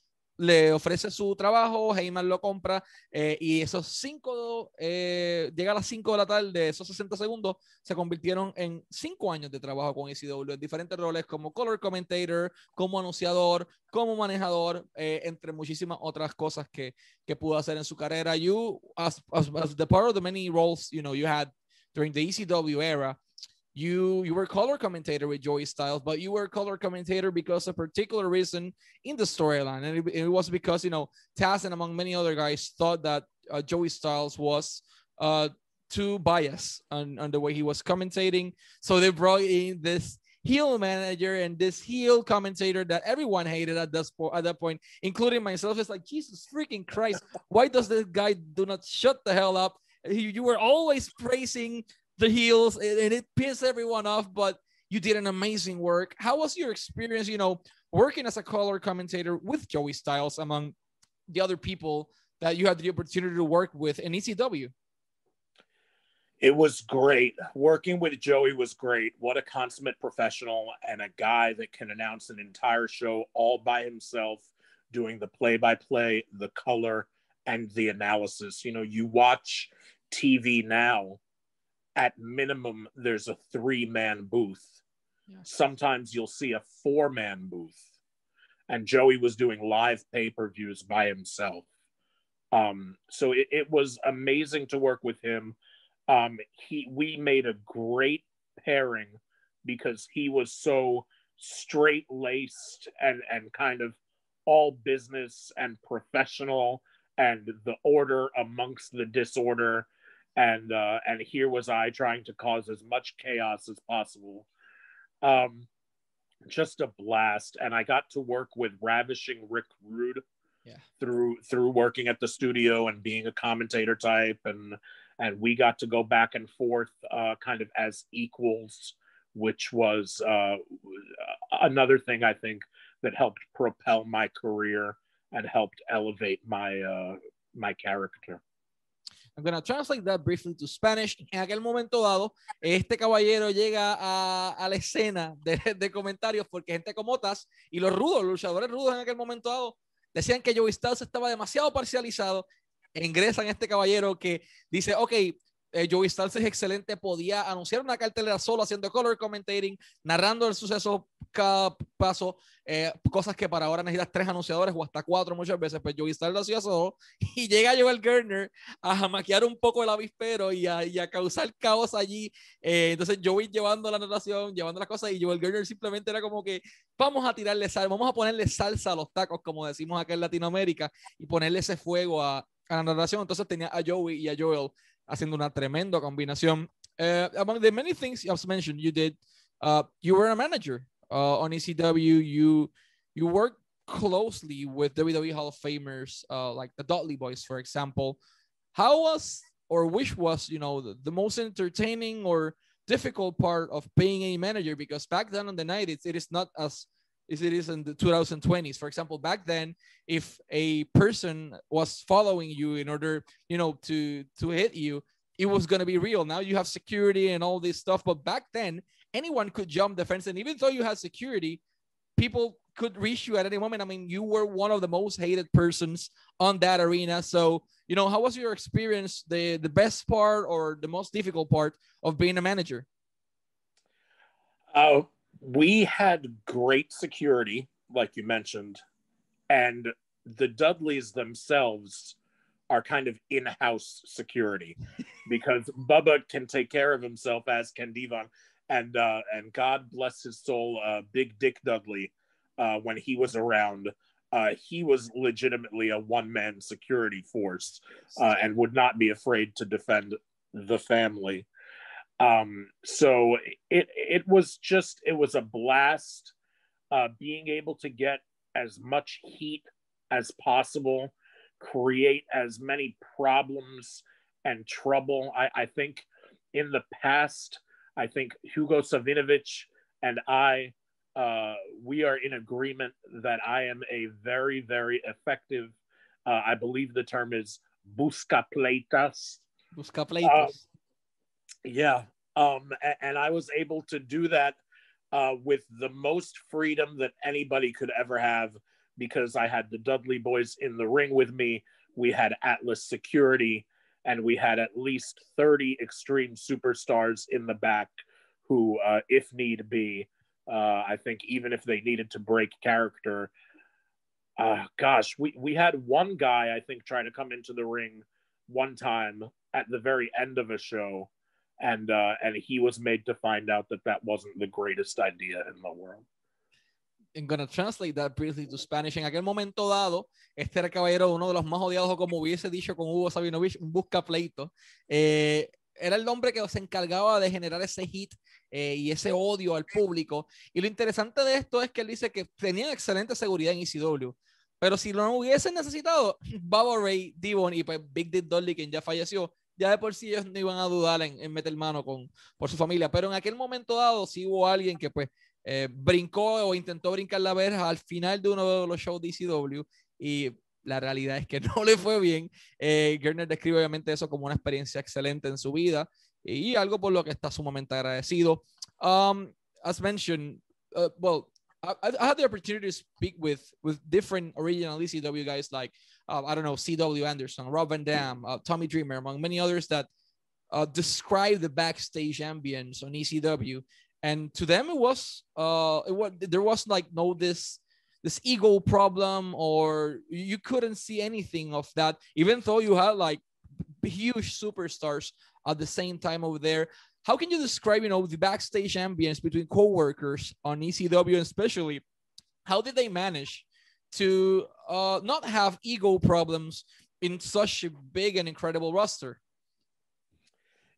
le 0.43 0.73
ofrece 0.73 1.09
su 1.09 1.37
trabajo, 1.37 1.97
Heyman 1.97 2.29
lo 2.29 2.41
compra 2.41 2.83
eh, 3.13 3.39
y 3.41 3.61
esos 3.61 3.87
cinco, 3.87 4.73
eh, 4.77 5.53
llega 5.55 5.71
a 5.71 5.75
las 5.77 5.87
5 5.87 6.11
de 6.11 6.19
la 6.19 6.27
tarde, 6.27 6.69
esos 6.69 6.85
60 6.89 7.17
segundos 7.17 7.57
se 7.81 7.95
convirtieron 7.95 8.53
en 8.57 8.85
cinco 8.91 9.33
años 9.33 9.53
de 9.53 9.61
trabajo 9.61 9.95
con 9.95 10.11
ECW 10.11 10.51
en 10.53 10.59
diferentes 10.59 10.99
roles 10.99 11.27
como 11.27 11.53
color 11.53 11.79
commentator, 11.79 12.53
como 12.75 12.99
anunciador, 12.99 13.69
como 13.93 14.17
manejador, 14.17 14.85
eh, 14.97 15.21
entre 15.23 15.53
muchísimas 15.53 15.99
otras 16.01 16.35
cosas 16.35 16.69
que, 16.69 16.97
que 17.25 17.37
pudo 17.37 17.57
hacer 17.57 17.77
en 17.77 17.85
su 17.85 17.95
carrera. 17.95 18.35
You, 18.35 18.81
as, 18.97 19.23
as, 19.31 19.49
as 19.55 19.77
the 19.77 19.87
part 19.87 20.09
of 20.09 20.15
the 20.15 20.21
many 20.21 20.51
roles, 20.51 20.91
you 20.91 21.03
know, 21.03 21.15
you 21.15 21.25
had 21.25 21.53
during 21.95 22.13
the 22.13 22.21
ECW 22.21 22.83
era, 22.83 23.17
you 23.75 24.23
you 24.25 24.35
were 24.35 24.47
color 24.47 24.77
commentator 24.77 25.29
with 25.29 25.41
Joey 25.41 25.65
Styles, 25.65 26.03
but 26.05 26.21
you 26.21 26.33
were 26.33 26.47
color 26.47 26.77
commentator 26.77 27.31
because 27.31 27.67
of 27.67 27.73
a 27.73 27.77
particular 27.77 28.29
reason 28.29 28.75
in 29.05 29.17
the 29.17 29.25
storyline, 29.25 29.85
and 29.85 29.99
it, 29.99 30.15
it, 30.15 30.29
was 30.29 30.51
because 30.51 30.85
you 30.85 30.91
know 30.91 31.09
Taz 31.39 31.65
and 31.65 31.73
among 31.73 31.97
many 31.97 32.15
other 32.15 32.35
guys 32.35 32.73
thought 32.79 33.03
that 33.03 33.25
uh, 33.51 33.63
Joey 33.63 33.89
Styles 33.89 34.39
was 34.39 34.83
uh, 35.21 35.49
too 35.91 36.19
biased 36.19 36.83
on, 36.91 37.19
on 37.19 37.31
the 37.31 37.41
way 37.41 37.55
he 37.55 37.63
was 37.63 37.83
commentating, 37.83 38.53
so 38.81 39.01
they 39.01 39.11
brought 39.11 39.41
in 39.41 39.81
this 39.81 40.19
heel 40.43 40.77
manager 40.79 41.37
and 41.37 41.59
this 41.59 41.81
heel 41.81 42.23
commentator 42.23 42.85
that 42.85 43.03
everyone 43.07 43.47
hated 43.47 43.77
at 43.77 43.93
this 43.93 44.11
po- 44.11 44.33
at 44.35 44.45
that 44.45 44.61
point, 44.61 44.81
including 45.03 45.43
myself. 45.43 45.79
It's 45.79 45.89
like 45.89 46.05
Jesus 46.05 46.47
freaking 46.53 46.87
Christ, 46.87 47.23
why 47.49 47.69
does 47.69 47.89
this 47.89 48.05
guy 48.05 48.35
do 48.35 48.67
not 48.67 48.85
shut 48.85 49.25
the 49.25 49.33
hell 49.33 49.57
up? 49.57 49.79
You, 50.05 50.29
you 50.29 50.43
were 50.43 50.59
always 50.59 51.09
praising 51.11 51.85
the 52.23 52.29
heels 52.29 52.77
and 52.77 53.13
it 53.13 53.27
pissed 53.35 53.65
everyone 53.65 54.07
off, 54.07 54.33
but 54.33 54.59
you 54.89 55.01
did 55.01 55.17
an 55.17 55.27
amazing 55.27 55.79
work. 55.79 56.15
How 56.19 56.39
was 56.39 56.57
your 56.57 56.71
experience, 56.71 57.29
you 57.29 57.37
know, 57.37 57.61
working 57.91 58.27
as 58.27 58.37
a 58.37 58.43
color 58.43 58.79
commentator 58.79 59.37
with 59.37 59.69
Joey 59.69 59.93
Styles 59.93 60.39
among 60.39 60.75
the 61.29 61.41
other 61.41 61.57
people 61.57 62.09
that 62.41 62.57
you 62.57 62.67
had 62.67 62.79
the 62.79 62.89
opportunity 62.89 63.35
to 63.35 63.45
work 63.45 63.71
with 63.75 63.99
in 63.99 64.13
ECW? 64.13 64.71
It 66.39 66.55
was 66.55 66.81
great. 66.81 67.35
Working 67.55 67.99
with 67.99 68.19
Joey 68.21 68.53
was 68.53 68.73
great. 68.73 69.15
What 69.19 69.37
a 69.37 69.43
consummate 69.43 69.99
professional 70.01 70.69
and 70.89 71.03
a 71.03 71.09
guy 71.17 71.55
that 71.55 71.73
can 71.73 71.91
announce 71.91 72.31
an 72.31 72.39
entire 72.39 72.87
show 72.87 73.25
all 73.35 73.59
by 73.59 73.83
himself, 73.83 74.41
doing 74.93 75.19
the 75.19 75.29
play 75.29 75.57
by 75.57 75.75
play, 75.75 76.25
the 76.33 76.51
color, 76.51 77.09
and 77.47 77.69
the 77.73 77.89
analysis. 77.89 78.65
You 78.65 78.73
know, 78.73 78.83
you 78.83 79.07
watch 79.07 79.71
TV 80.13 80.65
now 80.65 81.19
at 81.95 82.19
minimum 82.19 82.89
there's 82.97 83.29
a 83.29 83.37
three 83.53 83.85
man 83.85 84.25
booth 84.25 84.83
sometimes 85.43 86.15
you'll 86.15 86.27
see 86.27 86.53
a 86.53 86.63
four 86.83 87.09
man 87.09 87.41
booth. 87.45 87.79
And 88.69 88.87
joey 88.87 89.17
was 89.17 89.37
doing 89.37 89.69
live 89.69 90.05
pay-per-views 90.13 90.83
by 90.83 91.07
himself. 91.07 91.65
Um, 92.53 92.97
so 93.11 93.33
it, 93.33 93.49
it, 93.51 93.71
was 93.71 93.99
amazing 94.05 94.69
to 94.69 94.79
work 94.79 95.01
with 95.03 95.21
him. 95.23 95.57
Um, 96.09 96.39
he 96.69 96.87
we 96.91 97.17
made 97.17 97.47
a 97.47 97.55
great 97.65 98.25
pairing 98.65 99.09
because 99.65 100.07
he 100.13 100.29
was 100.29 100.53
so 100.53 101.07
straight 101.39 102.07
laced 102.11 102.89
and 103.01 103.23
and 103.31 103.53
kind 103.53 103.81
of 103.81 103.95
all 104.45 104.73
business 104.85 105.51
and 105.57 105.81
professional 105.83 106.83
and 107.17 107.49
the 107.65 107.75
order 107.85 108.29
amongst 108.39 108.93
the 108.93 109.07
disorder 109.07 109.87
and 110.37 110.73
uh, 110.73 110.99
and 111.07 111.21
here 111.21 111.49
was 111.49 111.69
I 111.69 111.91
trying 111.91 112.25
to 112.25 112.33
cause 112.33 112.69
as 112.69 112.83
much 112.85 113.15
chaos 113.19 113.69
as 113.69 113.79
possible. 113.89 114.47
Um, 115.23 115.67
just 116.49 116.81
a 116.81 116.89
blast, 116.99 117.57
and 117.61 117.75
I 117.75 117.83
got 117.85 118.11
to 118.11 118.21
work 118.21 118.51
with 118.57 118.73
ravishing 118.81 119.47
Rick 119.49 119.67
Rude 119.89 120.21
yeah. 120.65 120.77
through 121.01 121.37
through 121.49 121.71
working 121.71 122.09
at 122.09 122.21
the 122.21 122.29
studio 122.29 122.89
and 122.89 123.03
being 123.03 123.27
a 123.27 123.33
commentator 123.33 123.97
type 123.97 124.39
and 124.45 124.75
and 125.19 125.41
we 125.41 125.55
got 125.55 125.79
to 125.79 125.87
go 125.87 126.03
back 126.03 126.35
and 126.35 126.49
forth 126.51 126.91
uh, 127.11 127.35
kind 127.45 127.61
of 127.61 127.69
as 127.77 128.05
equals 128.13 128.95
which 129.35 129.73
was 129.73 130.21
uh, 130.27 130.57
another 131.63 131.99
thing 131.99 132.23
i 132.23 132.33
think 132.33 132.63
that 133.03 133.15
helped 133.15 133.41
propel 133.55 134.05
my 134.05 134.29
career 134.41 134.97
and 135.33 135.47
helped 135.47 135.83
elevate 135.91 136.41
my 136.47 136.81
uh, 136.81 137.17
my 137.55 137.73
character 137.73 138.41
I'm 139.37 139.45
going 139.45 139.55
to 139.55 139.63
translate 139.63 140.05
that 140.05 140.23
briefly 140.23 140.55
to 140.55 140.67
Spanish. 140.67 141.17
En 141.31 141.41
aquel 141.41 141.61
momento 141.61 142.03
dado, 142.03 142.35
este 142.61 142.97
caballero 142.97 143.51
llega 143.51 143.97
a, 143.99 144.51
a 144.51 144.69
la 144.69 144.77
escena 144.77 145.35
de, 145.43 145.75
de, 145.75 145.91
comentarios 145.91 146.47
porque 146.51 146.73
gente 146.73 146.93
como 146.93 147.19
Taz 147.19 147.49
y 147.71 147.81
los 147.81 147.93
rudos, 147.95 148.23
los 148.23 148.33
luchadores 148.33 148.71
rudos 148.71 148.95
en 148.95 149.01
aquel 149.01 149.17
momento 149.17 149.49
dado, 149.49 149.79
decían 150.13 150.43
que 150.43 150.55
Joey 150.55 150.73
Styles 150.73 151.01
estaba 151.01 151.31
demasiado 151.31 151.73
parcializado. 151.73 152.47
Ingresan 152.95 153.47
este 153.47 153.67
caballero 153.67 154.19
que 154.19 154.43
dice, 154.71 154.95
ok, 154.95 155.13
eh, 155.73 155.89
Joey 155.91 156.09
Styles 156.09 156.37
es 156.37 156.45
excelente, 156.45 156.97
podía 156.97 157.51
anunciar 157.51 157.81
una 157.81 157.97
cartelera 157.97 158.39
solo 158.39 158.63
haciendo 158.63 158.91
color 158.91 159.17
commentating, 159.17 159.79
narrando 160.03 160.47
el 160.47 160.55
suceso 160.55 161.09
cada 161.33 161.75
paso, 161.97 162.37
eh, 162.65 162.93
cosas 163.11 163.35
que 163.35 163.49
para 163.49 163.67
ahora 163.67 163.83
necesitas 163.83 164.13
tres 164.13 164.29
anunciadores 164.29 164.75
o 164.77 164.85
hasta 164.85 165.03
cuatro 165.03 165.35
muchas 165.35 165.59
veces, 165.59 165.81
pues 165.83 165.95
Joey 165.97 166.13
Styles 166.13 166.35
lo 166.35 166.41
hacía 166.41 166.61
solo 166.61 166.97
y 167.37 167.49
llega 167.49 167.75
Joel 167.77 168.01
Gerner 168.03 168.53
a 168.83 168.95
jamaquear 168.95 169.45
un 169.45 169.59
poco 169.59 169.83
el 169.83 169.89
avispero 169.89 170.53
y 170.53 170.67
a, 170.67 170.85
y 170.85 170.99
a 170.99 171.09
causar 171.09 171.53
caos 171.57 171.95
allí. 171.95 172.31
Eh, 172.61 172.91
entonces 172.93 173.19
Joey 173.25 173.49
llevando 173.49 173.91
la 173.91 173.99
narración, 173.99 174.55
llevando 174.55 174.79
las 174.79 174.89
cosas 174.89 175.11
y 175.13 175.23
Joel 175.23 175.41
Gerner 175.41 175.67
simplemente 175.67 176.11
era 176.11 176.21
como 176.21 176.45
que 176.45 176.61
vamos 176.99 177.27
a 177.27 177.35
tirarle 177.35 177.69
sal, 177.69 177.89
vamos 177.89 178.09
a 178.09 178.13
ponerle 178.13 178.47
salsa 178.47 178.93
a 178.93 178.97
los 178.97 179.11
tacos, 179.13 179.41
como 179.43 179.67
decimos 179.67 180.01
acá 180.01 180.15
en 180.15 180.21
Latinoamérica, 180.21 180.93
y 181.19 181.27
ponerle 181.27 181.61
ese 181.61 181.77
fuego 181.77 182.23
a, 182.23 182.39
a 182.69 182.77
la 182.77 182.83
narración. 182.83 183.23
Entonces 183.23 183.47
tenía 183.49 183.69
a 183.69 183.81
Joey 183.85 184.19
y 184.19 184.29
a 184.29 184.37
Joel 184.39 184.71
haciendo 185.13 185.37
una 185.37 185.51
tremenda 185.51 186.01
combinación. 186.01 186.69
Uh, 186.99 187.29
among 187.37 187.61
the 187.61 187.71
many 187.71 187.93
things 187.93 188.25
you 188.25 188.31
have 188.31 188.47
mentioned, 188.47 188.81
you 188.81 188.91
did, 188.91 189.17
uh, 189.61 189.83
you 190.01 190.15
were 190.15 190.29
a 190.29 190.37
manager 190.37 190.87
uh, 191.11 191.39
on 191.41 191.51
ECW. 191.51 192.25
You 192.25 192.71
you 193.15 193.27
worked 193.27 193.61
closely 193.87 194.65
with 194.65 194.95
WWE 194.95 195.33
Hall 195.33 195.49
of 195.49 195.57
Famers 195.57 196.25
uh, 196.31 196.53
like 196.53 196.71
the 196.77 196.85
Dudley 196.85 197.17
Boys, 197.17 197.45
for 197.45 197.59
example. 197.59 198.19
How 198.73 199.03
was 199.03 199.43
or 199.69 199.87
which 199.87 200.17
was 200.17 200.49
you 200.49 200.59
know 200.59 200.81
the, 200.81 200.97
the 201.03 201.13
most 201.13 201.39
entertaining 201.39 202.25
or 202.25 202.55
difficult 202.87 203.37
part 203.39 203.69
of 203.71 203.89
being 203.97 204.23
a 204.23 204.37
manager? 204.39 204.77
Because 204.77 205.07
back 205.07 205.31
then 205.31 205.49
in 205.49 205.57
the 205.57 205.65
90s, 205.65 206.07
it 206.07 206.17
is 206.17 206.29
not 206.31 206.49
as 206.59 206.87
as 207.33 207.43
it 207.43 207.53
is 207.53 207.69
in 207.69 207.83
the 207.83 207.95
2020s. 207.95 208.79
For 208.79 208.87
example, 208.87 209.19
back 209.19 209.47
then, 209.47 209.75
if 210.07 210.39
a 210.51 210.85
person 210.85 211.57
was 211.71 212.05
following 212.07 212.51
you 212.51 212.75
in 212.77 212.89
order, 212.89 213.25
you 213.49 213.59
know, 213.59 213.73
to 213.83 214.25
to 214.41 214.51
hit 214.51 214.75
you, 214.75 215.03
it 215.39 215.47
was 215.47 215.67
gonna 215.67 215.87
be 215.87 215.99
real. 215.99 216.25
Now 216.25 216.41
you 216.41 216.57
have 216.57 216.69
security 216.69 217.31
and 217.31 217.43
all 217.43 217.59
this 217.59 217.79
stuff, 217.79 218.05
but 218.05 218.23
back 218.23 218.45
then, 218.53 218.83
anyone 219.15 219.51
could 219.51 219.69
jump 219.69 219.97
the 219.97 220.05
fence, 220.05 220.27
and 220.27 220.39
even 220.39 220.57
though 220.59 220.69
you 220.69 220.83
had 220.83 220.99
security, 220.99 221.61
people 222.17 222.59
could 222.77 222.97
reach 222.97 223.27
you 223.27 223.37
at 223.37 223.47
any 223.47 223.59
moment. 223.59 223.83
I 223.83 223.85
mean, 223.85 224.09
you 224.09 224.23
were 224.23 224.47
one 224.47 224.71
of 224.71 224.81
the 224.81 224.89
most 224.89 225.19
hated 225.19 225.53
persons 225.53 226.11
on 226.41 226.59
that 226.59 226.81
arena. 226.81 227.23
So, 227.23 227.63
you 227.87 227.97
know, 227.97 228.09
how 228.09 228.21
was 228.21 228.37
your 228.37 228.53
experience? 228.53 229.25
The 229.27 229.57
the 229.57 229.69
best 229.69 230.07
part 230.07 230.47
or 230.49 230.79
the 230.81 230.89
most 230.89 231.13
difficult 231.13 231.51
part 231.51 231.75
of 232.03 232.19
being 232.19 232.39
a 232.39 232.43
manager? 232.43 232.87
Oh, 234.75 235.09
we 235.43 235.85
had 235.85 236.37
great 236.47 236.93
security, 236.93 237.69
like 237.93 238.17
you 238.17 238.25
mentioned, 238.25 238.81
and 239.51 239.89
the 240.25 240.49
Dudleys 240.49 241.13
themselves 241.13 242.17
are 242.71 242.83
kind 242.83 243.09
of 243.09 243.19
in-house 243.29 244.03
security 244.07 244.77
because 245.29 245.69
Bubba 245.89 246.27
can 246.29 246.47
take 246.47 246.71
care 246.71 246.93
of 246.93 247.03
himself 247.03 247.49
as 247.49 247.73
can 247.73 247.93
Devon, 247.93 248.27
and 248.69 248.97
uh, 248.97 249.21
and 249.35 249.53
God 249.53 249.91
bless 249.91 250.23
his 250.23 250.39
soul, 250.39 250.81
uh, 250.85 251.03
Big 251.13 251.39
Dick 251.39 251.59
Dudley, 251.65 252.13
uh, 252.59 252.77
when 252.77 252.97
he 252.97 253.17
was 253.17 253.37
around. 253.37 253.91
Uh, 254.31 254.55
he 254.59 254.83
was 254.83 255.11
legitimately 255.15 255.91
a 255.91 255.99
one-man 255.99 256.59
security 256.59 257.21
force 257.21 257.83
uh, 258.19 258.35
and 258.43 258.57
would 258.57 258.73
not 258.73 258.99
be 258.99 259.11
afraid 259.11 259.55
to 259.55 259.67
defend 259.67 260.15
the 260.55 260.79
family. 260.79 261.45
Um, 262.21 262.69
so 262.85 263.37
it 263.71 263.89
it 263.97 264.29
was 264.29 264.57
just 264.57 265.01
it 265.05 265.13
was 265.13 265.35
a 265.35 265.43
blast 265.43 266.33
uh, 266.91 267.09
being 267.19 267.49
able 267.49 267.77
to 267.77 267.89
get 267.89 268.21
as 268.55 268.79
much 268.81 269.21
heat 269.25 269.65
as 270.11 270.31
possible, 270.41 271.13
create 271.59 272.25
as 272.33 272.61
many 272.61 272.97
problems 273.17 274.03
and 274.45 274.67
trouble. 274.67 275.33
I, 275.37 275.49
I 275.63 275.67
think 275.67 276.03
in 276.53 276.71
the 276.71 276.83
past, 277.03 277.59
I 277.97 278.07
think 278.07 278.33
Hugo 278.43 278.83
Savinovich 278.83 279.65
and 280.03 280.21
I 280.29 280.75
uh, 281.15 281.55
we 281.85 282.05
are 282.05 282.17
in 282.17 282.33
agreement 282.35 282.95
that 283.23 283.41
I 283.47 283.65
am 283.65 283.81
a 283.91 284.07
very, 284.23 284.65
very 284.67 285.03
effective. 285.05 285.69
Uh, 286.27 286.41
I 286.47 286.55
believe 286.55 286.95
the 286.95 287.03
term 287.03 287.33
is 287.33 287.61
buscapleitas. 287.99 289.39
Buscapleitas. 289.77 290.67
Yeah. 291.65 292.03
Um, 292.35 292.71
and, 292.83 292.95
and, 293.03 293.19
I 293.19 293.31
was 293.31 293.51
able 293.55 293.83
to 293.89 293.99
do 293.99 294.29
that 294.29 294.55
uh, 295.13 295.35
with 295.45 295.65
the 295.79 295.91
most 295.91 296.39
freedom 296.51 296.97
that 296.99 297.13
anybody 297.25 297.73
could 297.73 297.91
ever 297.99 298.19
have 298.19 298.57
because 298.99 299.37
I 299.37 299.47
had 299.47 299.71
the 299.71 299.79
Dudley 299.79 300.19
boys 300.19 300.57
in 300.61 300.77
the 300.77 300.89
ring 300.89 301.15
with 301.15 301.33
me. 301.33 301.63
We 301.95 302.11
had 302.11 302.35
Atlas 302.43 302.85
security, 302.85 303.67
and 304.05 304.25
we 304.25 304.35
had 304.35 304.59
at 304.59 304.77
least 304.77 305.21
30 305.37 305.77
extreme 305.83 306.35
superstars 306.35 307.27
in 307.29 307.47
the 307.47 307.55
back 307.55 307.89
who, 308.49 308.79
uh, 308.81 309.01
if 309.09 309.33
need 309.33 309.69
be, 309.69 310.09
uh, 310.51 310.83
I 310.89 310.99
think 311.03 311.21
even 311.29 311.53
if 311.53 311.63
they 311.63 311.81
needed 311.81 312.11
to 312.13 312.19
break 312.19 312.51
character, 312.63 313.31
uh, 314.39 314.65
gosh, 314.79 315.17
we, 315.19 315.35
we 315.37 315.55
had 315.55 315.87
one 315.87 316.17
guy, 316.17 316.55
I 316.57 316.61
think, 316.61 316.85
try 316.85 317.03
to 317.03 317.11
come 317.11 317.33
into 317.33 317.53
the 317.53 317.67
ring 317.67 318.03
one 318.49 318.75
time 318.75 319.23
at 319.55 319.67
the 319.69 319.79
very 319.79 320.11
end 320.19 320.39
of 320.39 320.51
a 320.51 320.59
show 320.59 321.09
and 321.63 321.91
uh, 321.91 322.15
and 322.23 322.37
he 322.37 322.59
was 322.59 322.79
made 322.79 323.05
to 323.07 323.15
find 323.15 323.49
out 323.49 323.67
that 323.71 323.83
that 323.85 324.01
wasn't 324.05 324.39
the 324.39 324.47
greatest 324.47 324.99
idea 324.99 325.39
in 325.49 325.63
the 325.63 325.73
world. 325.73 326.05
I'm 327.17 327.27
gonna 327.27 327.47
translate 327.47 327.95
that 327.97 328.17
briefly 328.17 328.47
to 328.47 328.59
Spanish. 328.59 328.97
En 328.97 329.05
aquel 329.05 329.23
momento 329.23 329.69
dado, 329.69 330.09
este 330.37 330.59
era 330.59 330.67
el 330.67 330.73
caballero, 330.73 331.15
uno 331.15 331.29
de 331.29 331.35
los 331.35 331.45
más 331.45 331.61
odiados, 331.61 331.91
o 331.91 331.97
como 331.97 332.19
hubiese 332.19 332.51
dicho 332.51 332.75
con 332.75 332.89
Hugo 332.89 333.11
Sabinovich, 333.11 333.57
un 333.61 333.71
busca 333.73 334.03
pleito. 334.03 334.53
Eh, 334.89 335.51
era 335.75 335.97
el 335.97 336.07
hombre 336.09 336.33
que 336.33 336.47
se 336.49 336.59
encargaba 336.59 337.19
de 337.21 337.31
generar 337.31 337.61
ese 337.63 337.87
hit 337.87 338.15
eh, 338.51 338.75
y 338.77 338.91
ese 338.91 339.13
odio 339.13 339.55
al 339.55 339.65
público. 339.65 340.27
Y 340.53 340.61
lo 340.61 340.67
interesante 340.67 341.23
de 341.23 341.37
esto 341.37 341.63
es 341.63 341.71
que 341.71 341.83
él 341.83 341.87
dice 341.89 342.11
que 342.11 342.27
tenía 342.37 342.73
excelente 342.73 343.15
seguridad 343.15 343.53
en 343.53 343.61
ECW, 343.61 344.15
pero 344.59 344.77
si 344.77 344.93
lo 344.93 345.11
hubiesen 345.13 345.55
necesitado, 345.55 346.19
Baba 346.41 346.77
Ray, 346.79 347.15
Devon 347.17 347.53
y 347.55 347.63
pues 347.63 347.81
Big 347.93 348.11
Dick 348.11 348.27
Dolly, 348.27 348.55
quien 348.55 348.71
ya 348.71 348.81
falleció, 348.81 349.35
ya 349.57 349.71
de 349.71 349.79
por 349.79 349.95
sí 349.95 350.09
ellos 350.09 350.27
no 350.27 350.39
iban 350.39 350.59
a 350.59 350.65
dudar 350.65 351.03
en, 351.03 351.33
meter 351.33 351.57
mano 351.57 351.85
con, 351.85 352.11
por 352.37 352.51
su 352.51 352.57
familia, 352.57 352.91
pero 352.91 353.09
en 353.09 353.15
aquel 353.15 353.37
momento 353.37 353.77
dado 353.77 354.07
sí 354.07 354.27
hubo 354.27 354.47
alguien 354.47 354.77
que 354.77 354.91
pues 354.91 355.09
eh, 355.45 355.69
brincó 355.71 356.47
o 356.47 356.55
intentó 356.55 356.91
brincar 356.93 357.21
la 357.21 357.35
verja 357.35 357.69
al 357.69 357.79
final 357.79 358.23
de 358.23 358.29
uno 358.29 358.63
de 358.63 358.67
los 358.67 358.81
shows 358.81 359.01
de 359.01 359.09
ECW 359.09 359.63
y 359.99 360.31
la 360.65 360.81
realidad 360.81 361.19
es 361.19 361.27
que 361.27 361.41
no 361.57 361.65
le 361.65 361.77
fue 361.77 362.01
bien. 362.01 362.31
Eh, 362.59 362.99
Gerner 363.01 363.27
describe 363.27 363.59
obviamente 363.59 363.93
eso 363.93 364.09
como 364.09 364.27
una 364.27 364.35
experiencia 364.35 364.81
excelente 364.81 365.29
en 365.29 365.39
su 365.39 365.53
vida 365.53 365.89
y 366.25 366.55
algo 366.55 366.81
por 366.81 366.93
lo 366.93 367.03
que 367.03 367.11
está 367.11 367.31
sumamente 367.31 367.75
agradecido. 367.75 368.45
Um, 368.81 369.33
as 369.65 369.81
mentioned, 369.81 370.41
uh, 370.77 370.89
well, 370.99 371.29
I, 371.63 371.93
had 372.01 372.17
the 372.17 372.25
opportunity 372.25 372.67
to 372.67 372.73
speak 372.73 373.15
with 373.19 373.41
with 373.63 373.79
different 373.89 374.35
original 374.37 374.81
ECW 374.81 375.25
guys 375.25 375.53
like 375.53 375.73
uh, 376.09 376.25
I 376.25 376.35
don't 376.35 376.45
know 376.45 376.57
C.W. 376.57 377.05
Anderson, 377.05 377.47
Rob 377.47 377.71
Van 377.71 377.85
Dam, 377.85 378.25
uh, 378.25 378.39
Tommy 378.45 378.67
Dreamer, 378.67 378.97
among 378.97 379.21
many 379.21 379.39
others 379.41 379.67
that 379.69 379.87
uh, 380.53 380.67
describe 380.67 381.41
the 381.41 381.49
backstage 381.49 382.19
ambience 382.19 382.83
on 382.83 382.93
ECW. 382.93 383.63
And 384.03 384.35
to 384.35 384.47
them, 384.47 384.69
it 384.69 384.77
was 384.77 385.23
uh, 385.37 385.81
it 385.87 385.93
was 385.93 386.13
there 386.21 386.43
was 386.43 386.67
like 386.67 386.87
no 386.93 387.15
this 387.15 387.59
this 388.03 388.21
ego 388.25 388.59
problem 388.59 389.33
or 389.37 389.99
you 390.11 390.39
couldn't 390.39 390.75
see 390.75 391.01
anything 391.01 391.55
of 391.55 391.69
that, 391.77 391.97
even 392.17 392.41
though 392.41 392.59
you 392.59 392.75
had 392.75 392.97
like 392.97 393.21
huge 393.85 394.39
superstars 394.39 395.13
at 395.47 395.59
the 395.59 395.67
same 395.67 395.99
time 395.99 396.25
over 396.25 396.39
there 396.39 396.69
how 397.05 397.17
can 397.17 397.31
you 397.31 397.39
describe, 397.39 397.83
you 397.83 397.89
know, 397.89 398.07
the 398.07 398.17
backstage 398.17 398.75
ambience 398.75 399.23
between 399.23 399.47
co-workers 399.47 400.35
on 400.45 400.61
ECW, 400.61 401.15
and 401.15 401.17
especially 401.17 401.81
how 402.45 402.61
did 402.61 402.77
they 402.77 402.89
manage 402.89 403.45
to 403.93 404.47
uh, 404.69 405.01
not 405.03 405.25
have 405.25 405.59
ego 405.63 405.99
problems 405.99 406.65
in 407.01 407.21
such 407.21 407.65
a 407.65 407.71
big 407.71 408.17
and 408.17 408.29
incredible 408.29 408.73
roster? 408.73 409.21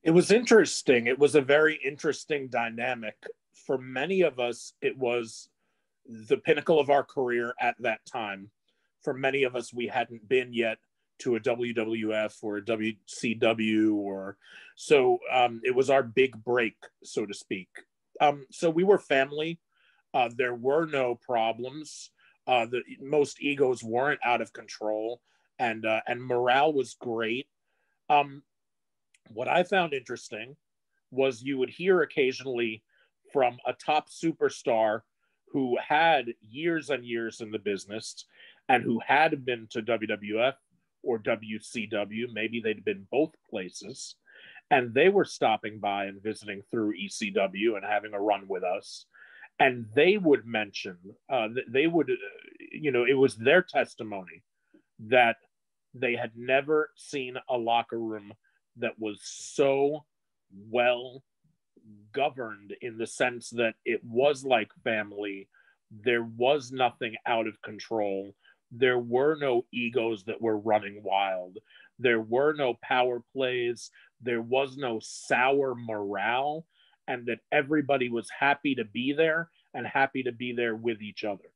It 0.03 0.11
was 0.11 0.31
interesting. 0.31 1.07
It 1.07 1.19
was 1.19 1.35
a 1.35 1.41
very 1.41 1.81
interesting 1.85 2.49
dynamic. 2.49 3.17
For 3.67 3.79
many 3.79 4.23
of 4.23 4.39
us, 4.39 4.75
it 4.83 4.97
was 4.99 5.49
the 6.07 6.37
pinnacle 6.37 6.79
of 6.79 6.91
our 6.91 7.05
career 7.05 7.55
at 7.61 7.77
that 7.81 8.05
time. 8.05 8.51
for 9.03 9.13
many 9.13 9.43
of 9.43 9.55
us, 9.55 9.71
we 9.71 9.87
hadn't 9.87 10.27
been 10.31 10.51
yet 10.55 10.79
to 11.19 11.37
a 11.37 11.41
WWF 11.41 12.35
or 12.43 12.57
a 12.57 12.63
WCW 12.63 13.95
or 13.95 14.39
so 14.77 15.19
um, 15.33 15.61
it 15.65 15.75
was 15.75 15.91
our 15.91 16.03
big 16.03 16.43
break, 16.43 16.77
so 17.03 17.27
to 17.27 17.35
speak. 17.35 17.69
Um, 18.21 18.47
so 18.51 18.71
we 18.71 18.85
were 18.85 18.99
family. 18.99 19.61
Uh, 20.13 20.31
there 20.35 20.55
were 20.55 20.87
no 20.87 21.17
problems. 21.17 22.11
Uh, 22.47 22.67
the 22.67 22.83
most 23.01 23.41
egos 23.41 23.83
weren't 23.83 24.21
out 24.25 24.41
of 24.41 24.53
control, 24.53 25.21
and 25.59 25.87
uh, 25.87 26.01
and 26.07 26.23
morale 26.23 26.73
was 26.73 26.95
great. 26.95 27.47
Um, 28.11 28.43
what 29.31 29.49
I 29.49 29.63
found 29.63 29.95
interesting 29.95 30.57
was 31.11 31.43
you 31.43 31.59
would 31.59 31.71
hear 31.71 32.03
occasionally 32.03 32.83
from 33.33 33.59
a 33.67 33.73
top 33.73 34.09
superstar 34.11 35.01
who 35.49 35.79
had 35.87 36.35
years 36.41 36.91
and 36.91 37.05
years 37.05 37.41
in 37.41 37.51
the 37.51 37.59
business 37.59 38.27
and 38.69 38.83
who 38.83 39.01
had 39.07 39.45
been 39.45 39.67
to 39.71 39.83
WWF 39.83 40.55
or 41.03 41.19
WCW. 41.19 42.33
Maybe 42.33 42.61
they'd 42.61 42.85
been 42.85 43.07
both 43.11 43.33
places. 43.49 44.17
And 44.71 44.95
they 44.95 45.11
were 45.11 45.25
stopping 45.25 45.79
by 45.79 46.07
and 46.07 46.23
visiting 46.23 46.63
through 46.71 46.95
ECW 46.99 47.77
and 47.77 47.85
having 47.85 48.15
a 48.15 48.21
run 48.21 48.49
with 48.49 48.65
us. 48.65 49.07
And 49.59 49.87
they 49.95 50.19
would 50.19 50.47
mention, 50.47 50.99
uh, 51.33 51.49
they 51.69 51.87
would, 51.87 52.11
uh, 52.11 52.15
you 52.73 52.91
know, 52.91 53.05
it 53.05 53.15
was 53.15 53.37
their 53.37 53.63
testimony 53.63 54.43
that 55.09 55.37
they 55.95 56.17
had 56.17 56.33
never 56.37 56.91
seen 56.97 57.37
a 57.49 57.57
locker 57.57 57.99
room 57.99 58.33
that 58.77 58.99
was 58.99 59.21
so 59.23 60.05
well 60.71 61.23
governed 62.13 62.75
in 62.81 62.99
the 62.99 63.07
sense 63.07 63.51
that 63.51 63.75
it 63.85 64.03
was 64.05 64.45
like 64.45 64.71
family. 64.83 65.49
There 65.91 66.25
was 66.25 66.73
nothing 66.73 67.15
out 67.27 67.47
of 67.47 67.63
control 67.63 68.35
there 68.77 68.99
were 68.99 69.37
no 69.37 69.65
egos 69.73 70.25
that 70.25 70.41
were 70.41 70.59
running 70.59 71.03
wild. 71.03 71.59
There 71.99 72.21
were 72.21 72.55
no 72.55 72.75
power 72.83 73.23
plays. 73.33 73.91
There 74.21 74.43
was 74.43 74.77
no 74.77 74.99
sour 75.01 75.75
morale, 75.77 76.67
and 77.09 77.27
that 77.27 77.39
everybody 77.53 78.09
was 78.09 78.29
happy 78.31 78.75
to 78.75 78.85
be 78.85 79.13
there 79.13 79.51
and 79.75 79.87
happy 79.87 80.23
to 80.23 80.33
be 80.33 80.53
there 80.53 80.75
with 80.77 81.03
each 81.03 81.25
other. 81.25 81.51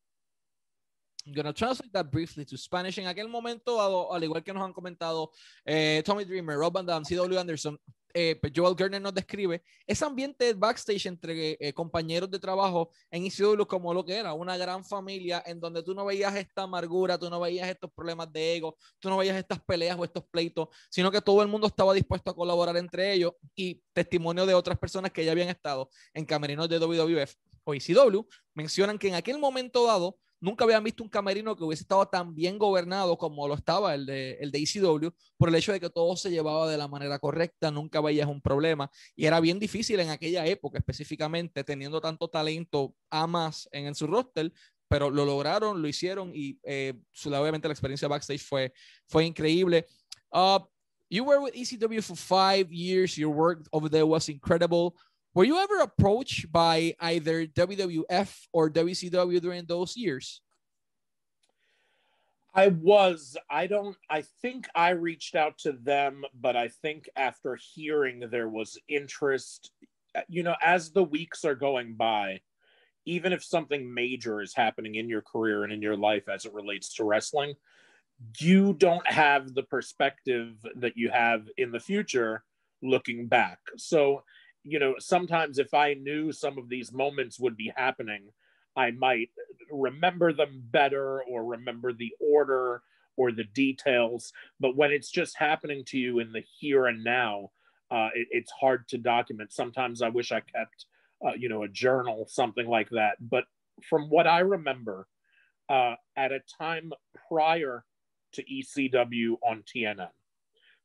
I'm 1.27 1.35
going 1.35 1.47
to 1.47 1.53
translate 1.53 1.93
that 1.93 2.11
briefly 2.11 2.45
to 2.47 2.57
Spanish. 2.57 2.99
En 2.99 3.05
aquel 3.05 3.29
momento, 3.29 3.79
al 3.79 4.23
igual 4.23 4.43
que 4.43 4.53
nos 4.53 4.63
han 4.63 4.73
comentado 4.73 5.31
eh, 5.67 6.03
Tommy 6.05 6.25
Dreamer, 6.25 6.59
Rob 6.59 6.73
Van 6.73 6.87
Dam, 6.87 7.05
C.W. 7.05 7.39
Anderson, 7.39 7.77
eh, 8.15 8.37
pues, 8.41 8.53
Joel 8.55 8.77
Gerner 8.77 9.01
nos 9.01 9.15
describe 9.15 9.63
ese 9.87 10.05
ambiente 10.05 10.53
backstage 10.55 11.07
entre 11.07 11.57
eh, 11.61 11.73
compañeros 11.73 12.31
de 12.31 12.39
trabajo 12.39 12.91
en 13.11 13.27
ECW 13.27 13.65
como 13.67 13.93
lo 13.93 14.05
que 14.05 14.17
era, 14.17 14.33
una 14.33 14.57
gran 14.57 14.85
familia 14.85 15.43
en 15.47 15.61
donde 15.61 15.83
tú 15.83 15.95
no 15.95 16.05
veías 16.05 16.35
esta 16.37 16.63
amargura, 16.63 17.19
tú 17.19 17.29
no 17.29 17.41
veías 17.41 17.69
estos 17.69 17.91
problemas 17.93 18.33
de 18.33 18.57
ego, 18.57 18.77
tú 18.99 19.09
no 19.09 19.19
veías 19.19 19.37
estas 19.37 19.61
peleas 19.61 19.99
o 19.99 20.05
estos 20.05 20.25
pleitos, 20.25 20.69
sino 20.91 21.11
que 21.11 21.21
todo 21.21 21.43
el 21.43 21.49
mundo 21.49 21.67
estaba 21.67 21.93
dispuesto 21.95 22.31
a 22.31 22.35
colaborar 22.35 22.77
entre 22.77 23.13
ellos 23.13 23.33
y 23.55 23.83
testimonio 23.93 24.47
de 24.47 24.55
otras 24.55 24.79
personas 24.79 25.13
que 25.13 25.25
ya 25.25 25.33
habían 25.33 25.49
estado 25.49 25.91
en 26.15 26.25
camerinos 26.25 26.69
de 26.69 26.79
WWF 26.79 27.35
o 27.65 27.75
ECW 27.75 28.27
mencionan 28.55 28.99
que 28.99 29.09
en 29.09 29.15
aquel 29.15 29.39
momento 29.39 29.87
dado 29.87 30.19
nunca 30.41 30.65
habían 30.65 30.85
visto 30.85 31.03
un 31.03 31.09
camerino 31.09 31.57
que 31.57 31.65
hubiese 31.65 31.83
estado 31.83 32.07
tan 32.07 32.35
bien 32.35 32.59
gobernado 32.59 33.17
como 33.17 33.49
lo 33.49 33.55
estaba 33.55 33.95
el 33.95 34.07
de, 34.07 34.33
el 34.41 34.51
de 34.51 34.59
ECW, 34.59 35.11
por 35.37 35.49
el 35.49 35.55
hecho 35.55 35.73
de 35.73 35.81
que 35.81 35.91
todo 35.91 36.17
se 36.17 36.31
llevaba 36.31 36.71
de 36.71 36.79
la 36.79 36.89
manera 36.89 37.19
correcta, 37.19 37.71
nunca 37.71 38.01
veías 38.01 38.29
un 38.29 38.41
problema. 38.41 38.91
Y 39.17 39.27
era 39.27 39.41
bien 39.41 39.59
difícil 39.59 40.01
en 40.01 40.11
aquella 40.11 40.47
época, 40.47 40.79
específicamente, 40.79 41.65
teniendo 41.65 42.01
tanto 42.01 42.29
talento 42.29 42.95
a 43.11 43.27
más 43.27 43.69
en, 43.73 43.87
en 43.87 43.95
su 43.95 44.07
roster, 44.07 44.53
pero 44.89 45.11
lo 45.11 45.25
lograron, 45.25 45.81
lo 45.83 45.89
hicieron 45.89 46.33
y 46.35 46.59
eh, 46.63 46.95
obviamente 47.27 47.69
la 47.69 47.73
experiencia 47.73 48.09
backstage 48.09 48.43
fue, 48.43 48.73
fue 49.07 49.27
increíble. 49.27 49.87
Uh, 50.33 50.61
you 51.11 51.25
were 51.25 51.41
with 51.41 51.55
ECW 51.55 52.03
for 52.03 52.17
five 52.17 52.73
years. 52.73 53.17
Your 53.17 53.35
work 53.35 53.67
over 53.71 53.91
there 53.91 54.05
was 54.05 54.29
incredible. 54.29 54.95
Were 55.35 55.45
you 55.45 55.59
ever 55.59 55.81
approached 55.81 56.51
by 56.51 56.95
either 57.01 57.47
WWF 57.47 58.35
or 58.53 58.71
WCW 58.71 59.41
during 59.41 59.65
those 59.67 59.97
years? 59.97 60.41
I 62.55 62.69
was. 62.69 63.37
I 63.51 63.67
don't. 63.67 63.97
I 64.11 64.23
think 64.43 64.67
I 64.75 64.91
reached 64.91 65.35
out 65.35 65.59
to 65.59 65.73
them, 65.73 66.25
but 66.41 66.57
I 66.57 66.69
think 66.69 67.09
after 67.15 67.57
hearing 67.75 68.25
there 68.31 68.49
was 68.49 68.79
interest, 68.89 69.71
uh, 70.17 70.23
you 70.29 70.43
know, 70.43 70.57
as 70.61 70.91
the 70.91 71.05
weeks 71.05 71.45
are 71.45 71.55
going 71.55 71.95
by, 71.95 72.41
even 73.05 73.33
if 73.33 73.45
something 73.45 73.93
major 73.93 74.41
is 74.41 74.55
happening 74.55 74.97
in 74.97 75.09
your 75.09 75.23
career 75.23 75.63
and 75.63 75.73
in 75.73 75.83
your 75.83 75.97
life 75.97 76.29
as 76.29 76.47
it 76.47 76.55
relates 76.55 76.95
to 76.95 77.05
wrestling, 77.05 77.55
you 78.41 78.73
don't 78.75 79.07
have 79.07 79.55
the 79.55 79.63
perspective 79.63 80.55
that 80.77 80.97
you 80.97 81.11
have 81.11 81.49
in 81.59 81.71
the 81.71 81.81
future 81.81 82.43
looking 82.83 83.29
back. 83.29 83.59
So 83.77 84.25
you 84.69 84.79
know, 84.79 84.95
sometimes 84.99 85.59
if 85.59 85.75
I 85.75 85.95
knew 85.95 86.33
some 86.33 86.59
of 86.59 86.69
these 86.69 86.93
moments 86.93 87.41
would 87.41 87.57
be 87.57 87.73
happening, 87.75 88.29
I 88.77 88.91
might 88.93 89.31
remember 89.71 90.33
them 90.33 90.63
better 90.71 91.23
or 91.23 91.45
remember 91.45 91.93
the 91.93 92.13
order 92.21 92.83
or 93.17 93.33
the 93.33 93.45
details. 93.45 94.33
But 94.61 94.77
when 94.77 94.93
it's 94.93 95.11
just 95.11 95.37
happening 95.37 95.85
to 95.87 95.99
you 95.99 96.21
in 96.21 96.33
the 96.33 96.45
here 96.59 96.87
and 96.87 97.03
now, 97.03 97.51
uh, 97.91 98.11
it, 98.15 98.29
it's 98.31 98.53
hard 98.53 98.87
to 98.89 98.99
document. 98.99 99.53
Sometimes 99.53 100.03
I 100.03 100.11
wish 100.11 100.31
I 100.33 100.41
kept, 100.41 100.87
uh, 101.27 101.33
you 101.37 101.49
know, 101.49 101.65
a 101.65 101.69
journal, 101.69 102.27
something 102.29 102.67
like 102.67 102.91
that. 102.91 103.17
But 103.21 103.45
from 103.89 104.09
what 104.11 104.27
I 104.27 104.41
remember, 104.41 105.09
uh, 105.69 105.95
at 106.17 106.33
a 106.33 106.41
time 106.59 106.93
prior 107.29 107.85
to 108.33 108.45
ECW 108.45 109.37
on 109.43 109.63
TNN, 109.63 110.09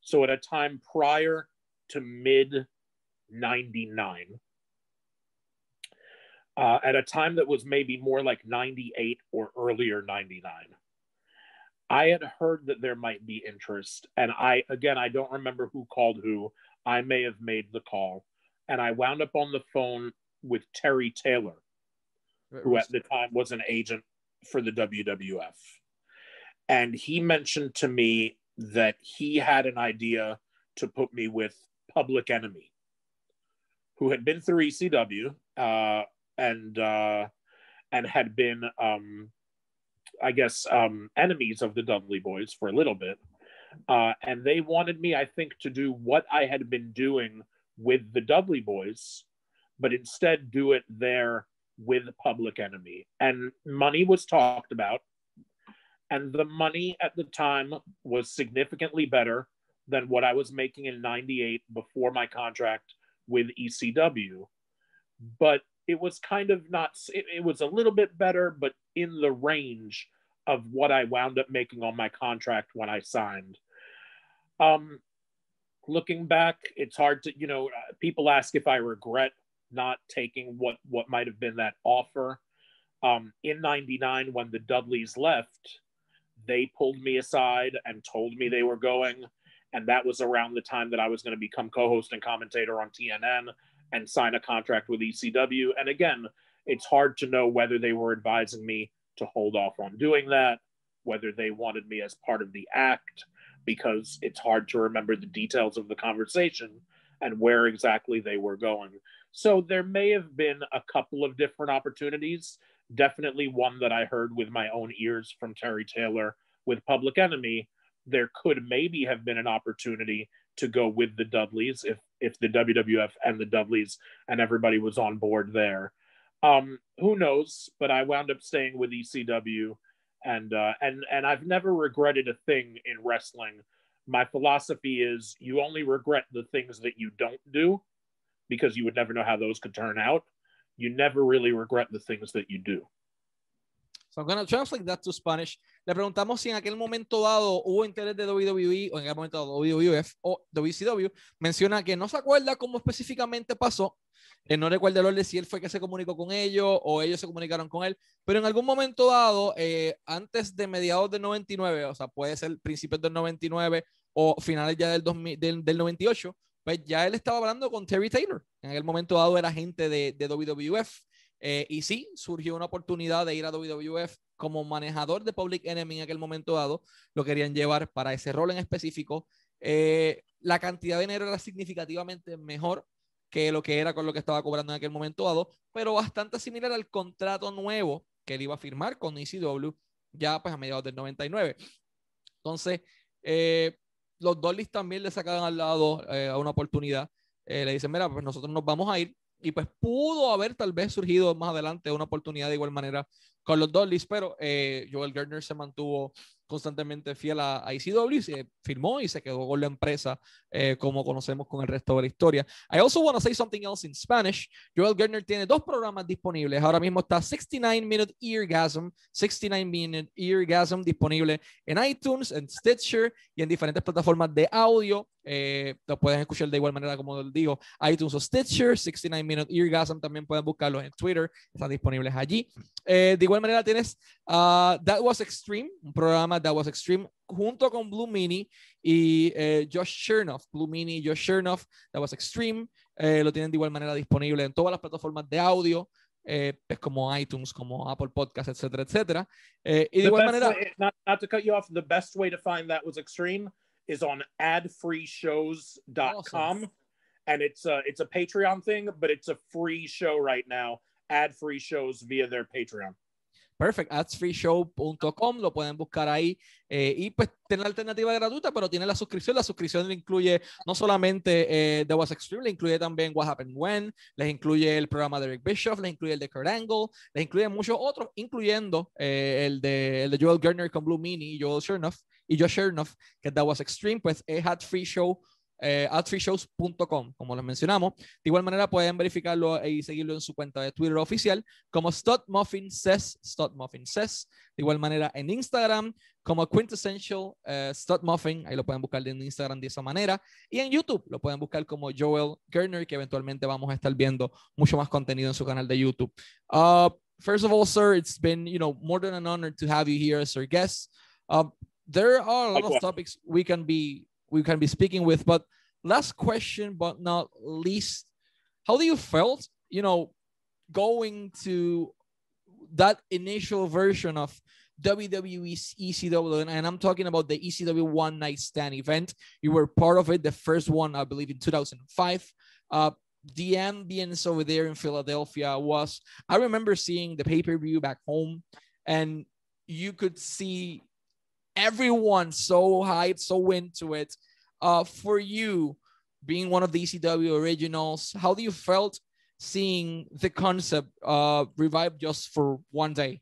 so 0.02 0.24
at 0.24 0.30
a 0.30 0.38
time 0.38 0.82
prior 0.92 1.48
to 1.90 2.02
mid 2.02 2.66
99 3.34 4.40
uh, 6.56 6.80
at 6.84 6.96
a 6.96 7.02
time 7.02 7.36
that 7.36 7.48
was 7.48 7.66
maybe 7.66 7.98
more 7.98 8.24
like 8.24 8.42
98 8.46 9.20
or 9.32 9.52
earlier 9.58 10.02
99 10.02 10.52
i 11.90 12.06
had 12.06 12.24
heard 12.40 12.66
that 12.68 12.82
there 12.82 12.96
might 12.96 13.26
be 13.26 13.44
interest 13.46 14.08
and 14.18 14.32
i 14.32 14.64
again 14.70 14.98
i 14.98 15.08
don't 15.10 15.32
remember 15.32 15.70
who 15.74 15.86
called 15.86 16.20
who. 16.24 16.52
I 16.86 17.02
may 17.02 17.24
have 17.24 17.40
made 17.40 17.68
the 17.72 17.80
call 17.80 18.26
and 18.68 18.82
i 18.82 18.92
wound 18.92 19.22
up 19.22 19.36
on 19.36 19.52
the 19.52 19.64
phone 19.72 20.12
with 20.44 20.72
terry 20.74 21.12
taylor 21.12 21.56
who 22.62 22.78
at 22.78 22.90
the 22.90 23.00
time 23.00 23.30
was 23.32 23.52
an 23.52 23.64
agent 23.68 24.04
for 24.52 24.62
the 24.62 24.72
wwf 24.72 25.56
and 26.70 26.94
he 26.94 27.20
mentioned 27.20 27.74
to 27.76 27.88
me 27.88 28.38
that 28.58 28.96
he 29.00 29.38
had 29.38 29.66
an 29.66 29.78
idea 29.78 30.40
to 30.76 30.88
put 30.88 31.14
me 31.14 31.28
with 31.28 31.56
public 31.94 32.30
enemy 32.30 32.73
who 34.04 34.10
had 34.10 34.26
been 34.26 34.42
through 34.42 34.68
ECW 34.68 35.34
uh, 35.56 36.04
and 36.38 36.78
uh, 36.78 37.26
and 37.94 38.06
had 38.06 38.36
been, 38.36 38.64
um, 38.78 39.30
I 40.22 40.34
guess, 40.34 40.68
um, 40.70 41.10
enemies 41.16 41.62
of 41.62 41.74
the 41.74 41.84
Dudley 41.84 42.20
Boys 42.20 42.52
for 42.52 42.68
a 42.68 42.74
little 42.74 42.96
bit, 42.96 43.18
uh, 43.88 44.12
and 44.22 44.44
they 44.44 44.60
wanted 44.60 45.00
me, 45.00 45.16
I 45.16 45.24
think, 45.24 45.54
to 45.62 45.70
do 45.70 45.94
what 45.94 46.26
I 46.30 46.48
had 46.48 46.70
been 46.70 46.92
doing 46.92 47.44
with 47.78 48.02
the 48.12 48.20
Dudley 48.20 48.60
Boys, 48.60 49.24
but 49.80 49.94
instead 49.94 50.52
do 50.52 50.74
it 50.74 50.84
there 50.90 51.46
with 51.78 52.04
Public 52.22 52.60
Enemy, 52.60 53.08
and 53.22 53.54
money 53.66 54.04
was 54.04 54.26
talked 54.26 54.74
about, 54.74 55.00
and 56.12 56.34
the 56.34 56.44
money 56.44 56.98
at 57.02 57.16
the 57.16 57.24
time 57.24 57.74
was 58.04 58.30
significantly 58.30 59.06
better 59.06 59.48
than 59.88 60.10
what 60.10 60.26
I 60.26 60.34
was 60.34 60.52
making 60.52 60.88
in 60.88 61.02
'98 61.02 61.62
before 61.74 62.12
my 62.12 62.28
contract 62.28 62.96
with 63.28 63.48
ECW, 63.60 64.48
but 65.40 65.62
it 65.88 66.00
was 66.00 66.20
kind 66.20 66.50
of 66.50 66.70
not, 66.70 66.92
it, 67.10 67.26
it 67.38 67.44
was 67.44 67.62
a 67.62 67.66
little 67.66 67.92
bit 67.92 68.18
better, 68.18 68.56
but 68.58 68.74
in 68.96 69.20
the 69.22 69.32
range 69.32 70.08
of 70.48 70.64
what 70.72 70.92
I 70.92 71.06
wound 71.06 71.40
up 71.40 71.48
making 71.50 71.84
on 71.84 71.96
my 71.96 72.10
contract 72.10 72.72
when 72.74 72.90
I 72.90 73.00
signed. 73.00 73.58
Um, 74.60 75.00
looking 75.88 76.26
back, 76.26 76.58
it's 76.76 76.98
hard 76.98 77.24
to, 77.24 77.34
you 77.38 77.48
know, 77.48 77.68
uh, 77.68 77.94
people 78.00 78.30
ask 78.30 78.56
if 78.56 78.68
I 78.68 78.76
regret 78.76 79.32
not 79.72 79.98
taking 80.08 80.56
what 80.58 80.76
what 80.90 81.10
might 81.10 81.28
have 81.28 81.40
been 81.40 81.56
that 81.58 81.74
offer. 81.84 82.40
Um, 83.02 83.34
in 83.44 83.60
'99, 83.60 84.32
when 84.32 84.50
the 84.52 84.60
Dudleys 84.60 85.18
left, 85.18 85.80
they 86.48 86.72
pulled 86.78 87.02
me 87.02 87.18
aside 87.18 87.74
and 87.86 88.04
told 88.04 88.34
me 88.36 88.48
they 88.48 88.64
were 88.64 88.78
going 88.78 89.26
and 89.74 89.88
that 89.88 90.06
was 90.06 90.22
around 90.22 90.54
the 90.54 90.62
time 90.62 90.92
that 90.92 91.00
I 91.00 91.08
was 91.08 91.24
going 91.24 91.36
to 91.36 91.40
become 91.40 91.70
co-host 91.70 92.14
and 92.14 92.22
commentator 92.22 92.82
on 92.82 92.90
TNN 92.90 93.50
and 93.92 94.10
sign 94.10 94.36
a 94.36 94.40
contract 94.40 94.90
with 94.90 95.02
ECW. 95.02 95.70
And 95.80 95.90
again, 95.90 96.26
it's 96.66 96.86
hard 96.86 97.18
to 97.18 97.28
know 97.28 97.48
whether 97.48 97.78
they 97.78 97.94
were 97.94 98.14
advising 98.14 98.66
me 98.66 98.92
to 99.18 99.26
hold 99.26 99.56
off 99.56 99.80
on 99.80 99.98
doing 99.98 100.30
that, 100.30 100.60
whether 101.04 101.32
they 101.32 101.52
wanted 101.52 101.88
me 101.88 102.02
as 102.02 102.16
part 102.26 102.42
of 102.42 102.54
the 102.54 102.68
act, 102.74 103.26
because 103.66 104.20
it's 104.22 104.40
hard 104.40 104.68
to 104.70 104.80
remember 104.80 105.16
the 105.16 105.26
details 105.26 105.78
of 105.78 105.88
the 105.88 105.96
conversation 105.96 106.70
and 107.22 107.40
where 107.40 107.68
exactly 107.68 108.20
they 108.20 108.38
were 108.38 108.58
going. 108.58 108.92
So 109.32 109.62
there 109.68 109.84
may 109.84 110.10
have 110.12 110.36
been 110.36 110.60
a 110.72 110.82
couple 110.92 111.24
of 111.24 111.38
different 111.38 111.72
opportunities. 111.72 112.58
Definitely 112.94 113.48
one 113.48 113.80
that 113.80 113.92
I 113.92 114.06
heard 114.06 114.36
with 114.36 114.50
my 114.50 114.70
own 114.70 114.92
ears 115.00 115.36
from 115.40 115.56
Terry 115.56 115.86
Taylor 115.86 116.36
with 116.66 116.86
Public 116.86 117.18
Enemy, 117.18 117.68
there 118.06 118.30
could 118.42 118.64
maybe 118.68 119.06
have 119.06 119.24
been 119.26 119.38
an 119.38 119.48
opportunity 119.48 120.30
to 120.58 120.68
go 120.68 120.88
with 120.88 121.16
the 121.16 121.26
Dudleys 121.26 121.84
if 121.84 121.98
if 122.20 122.38
the 122.40 122.48
WWF 122.48 123.12
and 123.24 123.40
the 123.40 123.46
Dudleys 123.46 123.98
and 124.28 124.40
everybody 124.40 124.80
was 124.80 124.98
on 124.98 125.18
board 125.18 125.52
there. 125.54 125.92
Um, 126.42 126.80
who 127.00 127.18
knows? 127.18 127.70
But 127.80 127.92
I 127.92 128.04
wound 128.04 128.30
up 128.30 128.42
staying 128.42 128.78
with 128.78 128.92
ECW, 128.92 129.76
and 130.24 130.54
uh, 130.54 130.74
and 130.82 131.04
and 131.12 131.26
I've 131.26 131.46
never 131.46 131.74
regretted 131.74 132.28
a 132.28 132.36
thing 132.46 132.78
in 132.86 133.04
wrestling. 133.04 133.62
My 134.06 134.26
philosophy 134.26 135.02
is 135.02 135.36
you 135.40 135.62
only 135.62 135.84
regret 135.84 136.26
the 136.32 136.44
things 136.52 136.82
that 136.82 136.94
you 136.98 137.12
don't 137.18 137.40
do, 137.52 137.82
because 138.50 138.76
you 138.76 138.84
would 138.86 138.96
never 138.96 139.14
know 139.14 139.24
how 139.24 139.38
those 139.38 139.60
could 139.60 139.74
turn 139.74 139.98
out. 139.98 140.24
You 140.76 140.90
never 140.90 141.24
really 141.24 141.52
regret 141.52 141.88
the 141.92 142.00
things 142.00 142.34
that 142.34 142.50
you 142.50 142.60
do. 142.60 142.86
So 144.14 144.22
I'm 144.22 144.28
to 144.28 144.46
translate 144.46 144.86
that 144.86 145.02
to 145.02 145.12
Spanish. 145.12 145.60
Le 145.86 145.96
preguntamos 145.96 146.40
si 146.40 146.52
en 146.52 146.56
aquel 146.56 146.76
momento 146.76 147.24
dado 147.24 147.64
hubo 147.64 147.84
interés 147.84 148.16
de 148.16 148.28
WWE 148.28 148.92
o 148.94 149.00
en 149.00 149.06
aquel 149.06 149.16
momento 149.16 149.38
dado 149.38 149.58
WWF 149.58 150.14
o 150.22 150.46
WCW. 150.52 151.08
Menciona 151.40 151.84
que 151.84 151.96
no 151.96 152.08
se 152.08 152.18
acuerda 152.18 152.56
cómo 152.56 152.78
específicamente 152.78 153.56
pasó. 153.56 153.98
que 154.46 154.56
no 154.58 154.70
recuerda 154.70 155.00
el 155.00 155.08
orden 155.08 155.26
si 155.26 155.38
él 155.38 155.46
fue 155.48 155.60
que 155.60 155.70
se 155.70 155.80
comunicó 155.80 156.16
con 156.16 156.32
ellos 156.32 156.80
o 156.84 157.02
ellos 157.02 157.20
se 157.20 157.26
comunicaron 157.26 157.68
con 157.68 157.86
él. 157.86 157.98
Pero 158.24 158.38
en 158.38 158.46
algún 158.46 158.66
momento 158.66 159.10
dado, 159.10 159.54
eh, 159.58 159.96
antes 160.06 160.56
de 160.56 160.68
mediados 160.68 161.10
del 161.10 161.22
99, 161.24 161.86
o 161.86 161.96
sea, 161.96 162.08
puede 162.08 162.38
ser 162.38 162.60
principios 162.60 163.02
del 163.02 163.14
99 163.14 163.84
o 164.14 164.40
finales 164.40 164.78
ya 164.78 164.92
del, 164.92 165.04
2000, 165.04 165.40
del, 165.40 165.66
del 165.66 165.78
98, 165.78 166.36
pues 166.64 166.84
ya 166.86 167.08
él 167.08 167.16
estaba 167.16 167.38
hablando 167.40 167.72
con 167.72 167.88
Terry 167.88 168.10
Taylor. 168.10 168.46
En 168.62 168.72
aquel 168.72 168.84
momento 168.84 169.16
dado 169.16 169.38
era 169.38 169.52
gente 169.52 169.90
de, 169.90 170.14
de 170.14 170.28
WWF. 170.28 171.02
Eh, 171.46 171.66
y 171.68 171.82
sí, 171.82 172.10
surgió 172.16 172.56
una 172.56 172.64
oportunidad 172.64 173.26
de 173.26 173.36
ir 173.36 173.46
a 173.46 173.52
WWF 173.52 174.16
como 174.38 174.64
manejador 174.64 175.26
de 175.26 175.34
Public 175.34 175.66
Enemy 175.66 175.98
en 175.98 176.04
aquel 176.04 176.18
momento 176.18 176.54
dado. 176.54 176.82
Lo 177.14 177.26
querían 177.26 177.54
llevar 177.54 177.92
para 177.92 178.14
ese 178.14 178.32
rol 178.32 178.52
en 178.52 178.60
específico. 178.60 179.28
Eh, 179.60 180.24
la 180.40 180.60
cantidad 180.60 180.96
de 180.96 181.02
dinero 181.02 181.28
era 181.28 181.38
significativamente 181.38 182.38
mejor 182.38 182.88
que 183.30 183.52
lo 183.52 183.62
que 183.62 183.80
era 183.80 183.94
con 183.94 184.06
lo 184.06 184.14
que 184.14 184.20
estaba 184.20 184.42
cobrando 184.42 184.72
en 184.72 184.78
aquel 184.78 184.90
momento 184.90 185.26
dado, 185.26 185.50
pero 185.74 185.94
bastante 185.96 186.40
similar 186.40 186.72
al 186.72 186.88
contrato 186.88 187.52
nuevo 187.52 188.06
que 188.24 188.36
él 188.36 188.44
iba 188.44 188.56
a 188.56 188.58
firmar 188.58 188.98
con 188.98 189.18
ECW 189.18 189.72
ya 190.14 190.42
pues 190.42 190.54
a 190.54 190.58
mediados 190.58 190.86
del 190.86 190.96
99. 190.96 191.58
Entonces, 192.38 192.80
eh, 193.22 193.78
los 194.20 194.40
Dollies 194.40 194.72
también 194.72 195.04
le 195.04 195.12
sacaban 195.12 195.44
al 195.44 195.58
lado 195.58 196.10
a 196.10 196.38
una 196.38 196.52
oportunidad. 196.52 197.12
le 197.46 197.74
dicen, 197.74 197.92
mira, 197.92 198.10
pues 198.10 198.24
nosotros 198.24 198.50
nos 198.50 198.64
vamos 198.64 198.90
a 198.90 198.98
ir 198.98 199.14
y 199.44 199.52
pues 199.52 199.68
pudo 199.80 200.32
haber 200.32 200.56
tal 200.56 200.74
vez 200.74 200.94
surgido 200.94 201.36
más 201.36 201.50
adelante 201.50 201.92
una 201.92 202.06
oportunidad 202.06 202.48
de 202.50 202.56
igual 202.56 202.72
manera 202.72 203.08
con 203.44 203.60
los 203.60 203.72
Dollies, 203.72 204.06
pero 204.06 204.36
eh, 204.40 204.90
Joel 204.92 205.12
Gardner 205.12 205.44
se 205.44 205.54
mantuvo 205.54 206.14
constantemente 206.54 207.16
fiel 207.16 207.40
a, 207.40 207.68
a 207.68 207.74
ECW, 207.74 208.22
se 208.22 208.48
firmó 208.64 209.02
y 209.02 209.08
se 209.08 209.22
quedó 209.22 209.48
con 209.48 209.60
la 209.60 209.66
empresa 209.66 210.20
eh, 210.52 210.78
como 210.78 211.04
conocemos 211.04 211.48
con 211.48 211.62
el 211.62 211.68
resto 211.68 211.96
de 211.96 212.02
la 212.04 212.08
historia. 212.08 212.46
I 212.72 212.78
also 212.78 213.02
want 213.02 213.16
to 213.16 213.22
say 213.22 213.34
something 213.34 213.64
else 213.64 213.88
in 213.88 213.96
Spanish. 213.96 214.48
Joel 214.78 214.94
Gardner 214.94 215.24
tiene 215.24 215.48
dos 215.48 215.64
programas 215.64 216.06
disponibles. 216.06 216.62
Ahora 216.62 216.80
mismo 216.80 217.00
está 217.00 217.20
69 217.20 217.82
Minute 217.84 218.16
Eargasm, 218.22 218.90
69 219.12 219.66
Minute 219.66 220.12
Eargasm 220.16 220.82
disponible 220.84 221.42
en 221.66 221.84
iTunes, 221.84 222.32
en 222.32 222.48
Stitcher 222.48 223.12
y 223.36 223.42
en 223.42 223.50
diferentes 223.50 223.82
plataformas 223.82 224.34
de 224.34 224.48
audio. 224.52 225.08
Eh, 225.26 225.76
lo 225.88 225.98
pueden 225.98 226.20
escuchar 226.20 226.50
de 226.50 226.58
igual 226.58 226.74
manera 226.74 226.98
como 226.98 227.24
digo, 227.24 227.58
iTunes 227.90 228.14
o 228.14 228.20
Stitcher, 228.20 228.78
69 228.78 229.24
Minute 229.24 229.56
Eargasm, 229.56 230.00
también 230.00 230.26
pueden 230.26 230.44
buscarlos 230.44 230.84
en 230.84 230.92
Twitter, 230.92 231.32
están 231.54 231.70
disponibles 231.70 232.14
allí. 232.14 232.48
Eh, 232.86 233.16
de 233.18 233.26
igual 233.26 233.42
manera 233.42 233.64
tienes 233.64 233.98
uh, 234.28 234.78
That 234.84 235.00
Was 235.02 235.22
Extreme, 235.22 235.72
un 235.82 235.94
programa 235.94 236.40
That 236.44 236.54
Was 236.54 236.68
Extreme 236.68 237.08
junto 237.28 237.70
con 237.72 237.90
Blue 237.90 238.08
Mini 238.08 238.48
y 238.82 239.32
eh, 239.36 239.68
Josh 239.72 240.06
Chernoff. 240.06 240.46
Blue 240.52 240.68
Mini 240.68 241.02
Josh 241.04 241.26
Chernoff, 241.26 241.66
That 241.92 242.00
Was 242.02 242.14
Extreme, 242.14 242.68
eh, 242.98 243.24
lo 243.24 243.32
tienen 243.32 243.50
de 243.50 243.56
igual 243.56 243.72
manera 243.72 243.96
disponible 243.96 244.44
en 244.44 244.54
todas 244.54 244.72
las 244.72 244.80
plataformas 244.80 245.28
de 245.30 245.40
audio. 245.40 245.90
Eh, 246.26 246.54
pues 246.68 246.80
como 246.80 247.14
iTunes, 247.18 247.52
como 247.52 247.90
Apple 247.90 248.08
Podcasts, 248.08 248.48
etcétera, 248.50 248.84
etcétera. 248.84 249.28
Eh, 249.64 249.90
y 249.92 250.02
de 250.02 250.08
igual 250.08 250.26
manera, 250.26 250.50
way- 250.50 250.72
not, 250.78 250.94
not 251.06 251.20
to 251.20 251.28
cut 251.28 251.44
you 251.44 251.54
off, 251.54 251.68
the 251.74 251.82
best 251.82 252.16
way 252.16 252.30
to 252.30 252.38
find 252.38 252.70
that 252.70 252.86
was 252.86 252.98
extreme 252.98 253.50
is 253.88 254.02
on 254.02 254.24
adfreeshows.com. 254.40 256.16
Awesome. 256.18 256.70
And 257.28 257.42
it's 257.42 257.66
a, 257.66 257.82
it's 257.86 258.00
a 258.00 258.06
Patreon 258.06 258.64
thing, 258.64 258.90
but 259.00 259.10
it's 259.10 259.28
a 259.28 259.36
free 259.52 259.86
show 259.88 260.18
right 260.18 260.46
now. 260.48 260.80
Ad 261.10 261.36
free 261.36 261.60
shows 261.60 262.02
via 262.02 262.28
their 262.28 262.46
Patreon. 262.46 262.96
Perfect, 263.64 263.94
adsfreeshow.com, 263.94 265.38
lo 265.40 265.54
pueden 265.54 265.78
buscar 265.78 266.10
ahí 266.10 266.38
eh, 266.68 266.94
y 266.98 267.12
pues 267.12 267.30
tiene 267.48 267.64
la 267.64 267.70
alternativa 267.70 268.12
gratuita, 268.12 268.52
pero 268.52 268.70
tiene 268.70 268.86
la 268.86 268.94
suscripción. 268.94 269.38
La 269.38 269.44
suscripción 269.44 269.88
le 269.88 269.94
incluye 269.94 270.42
no 270.68 270.76
solamente 270.76 271.48
eh, 271.48 271.86
The 271.86 271.94
Was 271.94 272.12
Extreme, 272.12 272.44
le 272.44 272.50
incluye 272.50 272.78
también 272.78 273.14
What 273.16 273.30
Happened 273.30 273.54
When, 273.56 273.94
les 274.18 274.30
incluye 274.30 274.78
el 274.78 274.90
programa 274.90 275.18
de 275.22 275.28
Eric 275.28 275.44
Bischoff, 275.46 275.80
les 275.80 275.94
incluye 275.94 276.14
el 276.14 276.20
de 276.20 276.30
Kurt 276.30 276.48
Angle, 276.48 276.88
les 277.14 277.24
incluye 277.24 277.48
muchos 277.48 277.78
otros, 277.80 278.10
incluyendo 278.16 278.92
eh, 279.00 279.46
el, 279.46 279.62
de, 279.62 280.04
el 280.04 280.12
de 280.12 280.18
Joel 280.20 280.40
Gardner 280.40 280.70
con 280.70 280.84
Blue 280.84 280.98
Mini 280.98 281.40
Joel 281.40 281.64
Chernoff, 281.64 281.96
y 282.28 282.38
Josh 282.38 282.56
Chernoff, 282.56 282.96
que 283.22 283.30
es 283.30 283.34
The 283.34 283.42
Was 283.42 283.62
Extreme, 283.62 284.02
pues 284.02 284.24
es 284.28 284.46
Ad-Free 284.46 284.84
Show 284.84 285.22
eh, 285.64 285.90
como 287.16 287.36
les 287.36 287.44
mencionamos. 287.44 287.94
De 287.96 288.06
igual 288.26 288.44
manera 288.44 288.70
pueden 288.70 288.98
verificarlo 288.98 289.66
y 289.66 289.82
seguirlo 289.82 290.14
en 290.14 290.22
su 290.22 290.34
cuenta 290.34 290.62
de 290.62 290.72
Twitter 290.72 290.98
oficial 290.98 291.44
como 291.70 291.92
Stud 291.92 292.20
Muffin 292.28 292.70
Says, 292.70 293.18
Muffin 293.56 293.86
Says. 293.86 294.28
De 294.56 294.62
igual 294.62 294.78
manera 294.78 295.10
en 295.14 295.30
Instagram 295.30 295.94
como 296.22 296.48
Quintessential 296.48 297.34
eh, 297.46 297.74
Muffin, 298.02 298.46
ahí 298.48 298.56
lo 298.56 298.64
pueden 298.64 298.82
buscar 298.82 299.06
en 299.08 299.22
Instagram 299.22 299.60
de 299.60 299.68
esa 299.68 299.82
manera. 299.82 300.22
Y 300.50 300.60
en 300.60 300.72
YouTube 300.72 301.04
lo 301.08 301.20
pueden 301.20 301.40
buscar 301.40 301.66
como 301.66 301.90
Joel 301.98 302.36
Gerner, 302.50 302.86
que 302.86 302.96
eventualmente 302.96 303.46
vamos 303.46 303.70
a 303.70 303.74
estar 303.74 303.94
viendo 303.96 304.32
mucho 304.56 304.78
más 304.78 304.90
contenido 304.90 305.30
en 305.30 305.34
su 305.34 305.46
canal 305.46 305.68
de 305.68 305.78
YouTube. 305.78 306.12
Uh, 306.52 306.90
first 307.20 307.44
of 307.44 307.52
all, 307.52 307.66
sir, 307.66 307.96
it's 307.96 308.20
been 308.20 308.46
you 308.46 308.60
know 308.60 308.74
more 308.82 309.00
than 309.00 309.14
an 309.14 309.26
honor 309.26 309.52
to 309.52 309.68
have 309.68 309.90
you 309.90 309.98
here 309.98 310.22
as 310.22 310.36
our 310.36 310.46
guest. 310.46 310.90
Uh, 311.30 311.46
there 311.88 312.22
are 312.22 312.50
a 312.50 312.52
lot 312.52 312.64
of 312.64 312.80
topics 312.80 313.18
we 313.26 313.44
can 313.44 313.64
be 313.66 314.06
we 314.34 314.42
can 314.42 314.58
be 314.58 314.68
speaking 314.68 315.04
with, 315.04 315.26
but 315.26 315.44
last 315.84 316.18
question, 316.18 316.74
but 316.74 317.00
not 317.00 317.30
least, 317.40 318.06
how 318.66 318.78
do 318.78 318.84
you 318.84 318.98
felt, 318.98 319.48
you 319.70 319.84
know, 319.84 320.12
going 320.72 321.32
to 321.44 321.94
that 322.74 323.00
initial 323.12 323.68
version 323.68 324.18
of 324.18 324.34
WWE 324.82 325.54
ECW, 325.80 326.48
and- 326.48 326.68
I'm 326.68 326.80
talking 326.80 327.06
about 327.06 327.30
the 327.30 327.38
ECW 327.38 327.86
One 327.86 328.18
Night 328.18 328.40
Stand 328.40 328.74
event. 328.74 329.14
You 329.44 329.52
were 329.52 329.68
part 329.68 330.00
of 330.00 330.10
it, 330.10 330.24
the 330.24 330.32
first 330.32 330.68
one, 330.68 330.96
I 330.96 331.04
believe, 331.04 331.30
in 331.30 331.38
2005. 331.38 332.34
Uh, 332.72 332.92
the 333.36 333.54
ambience 333.54 334.26
over 334.26 334.44
there 334.44 334.66
in 334.66 334.74
Philadelphia 334.76 335.58
was, 335.60 336.02
I 336.28 336.38
remember 336.38 336.76
seeing 336.76 337.16
the 337.16 337.24
pay 337.24 337.44
per 337.44 337.56
view 337.58 337.80
back 337.80 338.00
home, 338.08 338.42
and 338.88 339.26
you 339.68 339.94
could 339.94 340.18
see 340.18 340.82
everyone 341.56 342.32
so 342.32 342.82
hyped, 342.82 343.20
so 343.20 343.52
into 343.52 343.94
it. 343.94 344.16
Uh, 344.62 344.84
for 344.84 345.20
you, 345.20 345.76
being 346.26 346.50
one 346.50 346.64
of 346.64 346.72
the 346.72 346.84
ECW 346.84 347.42
originals, 347.42 348.14
how 348.18 348.34
do 348.34 348.44
you 348.44 348.52
felt 348.52 349.00
seeing 349.40 350.08
the 350.12 350.30
concept 350.30 350.90
uh, 351.04 351.46
revived 351.58 352.00
just 352.00 352.34
for 352.34 352.60
one 352.72 352.94
day? 352.94 353.22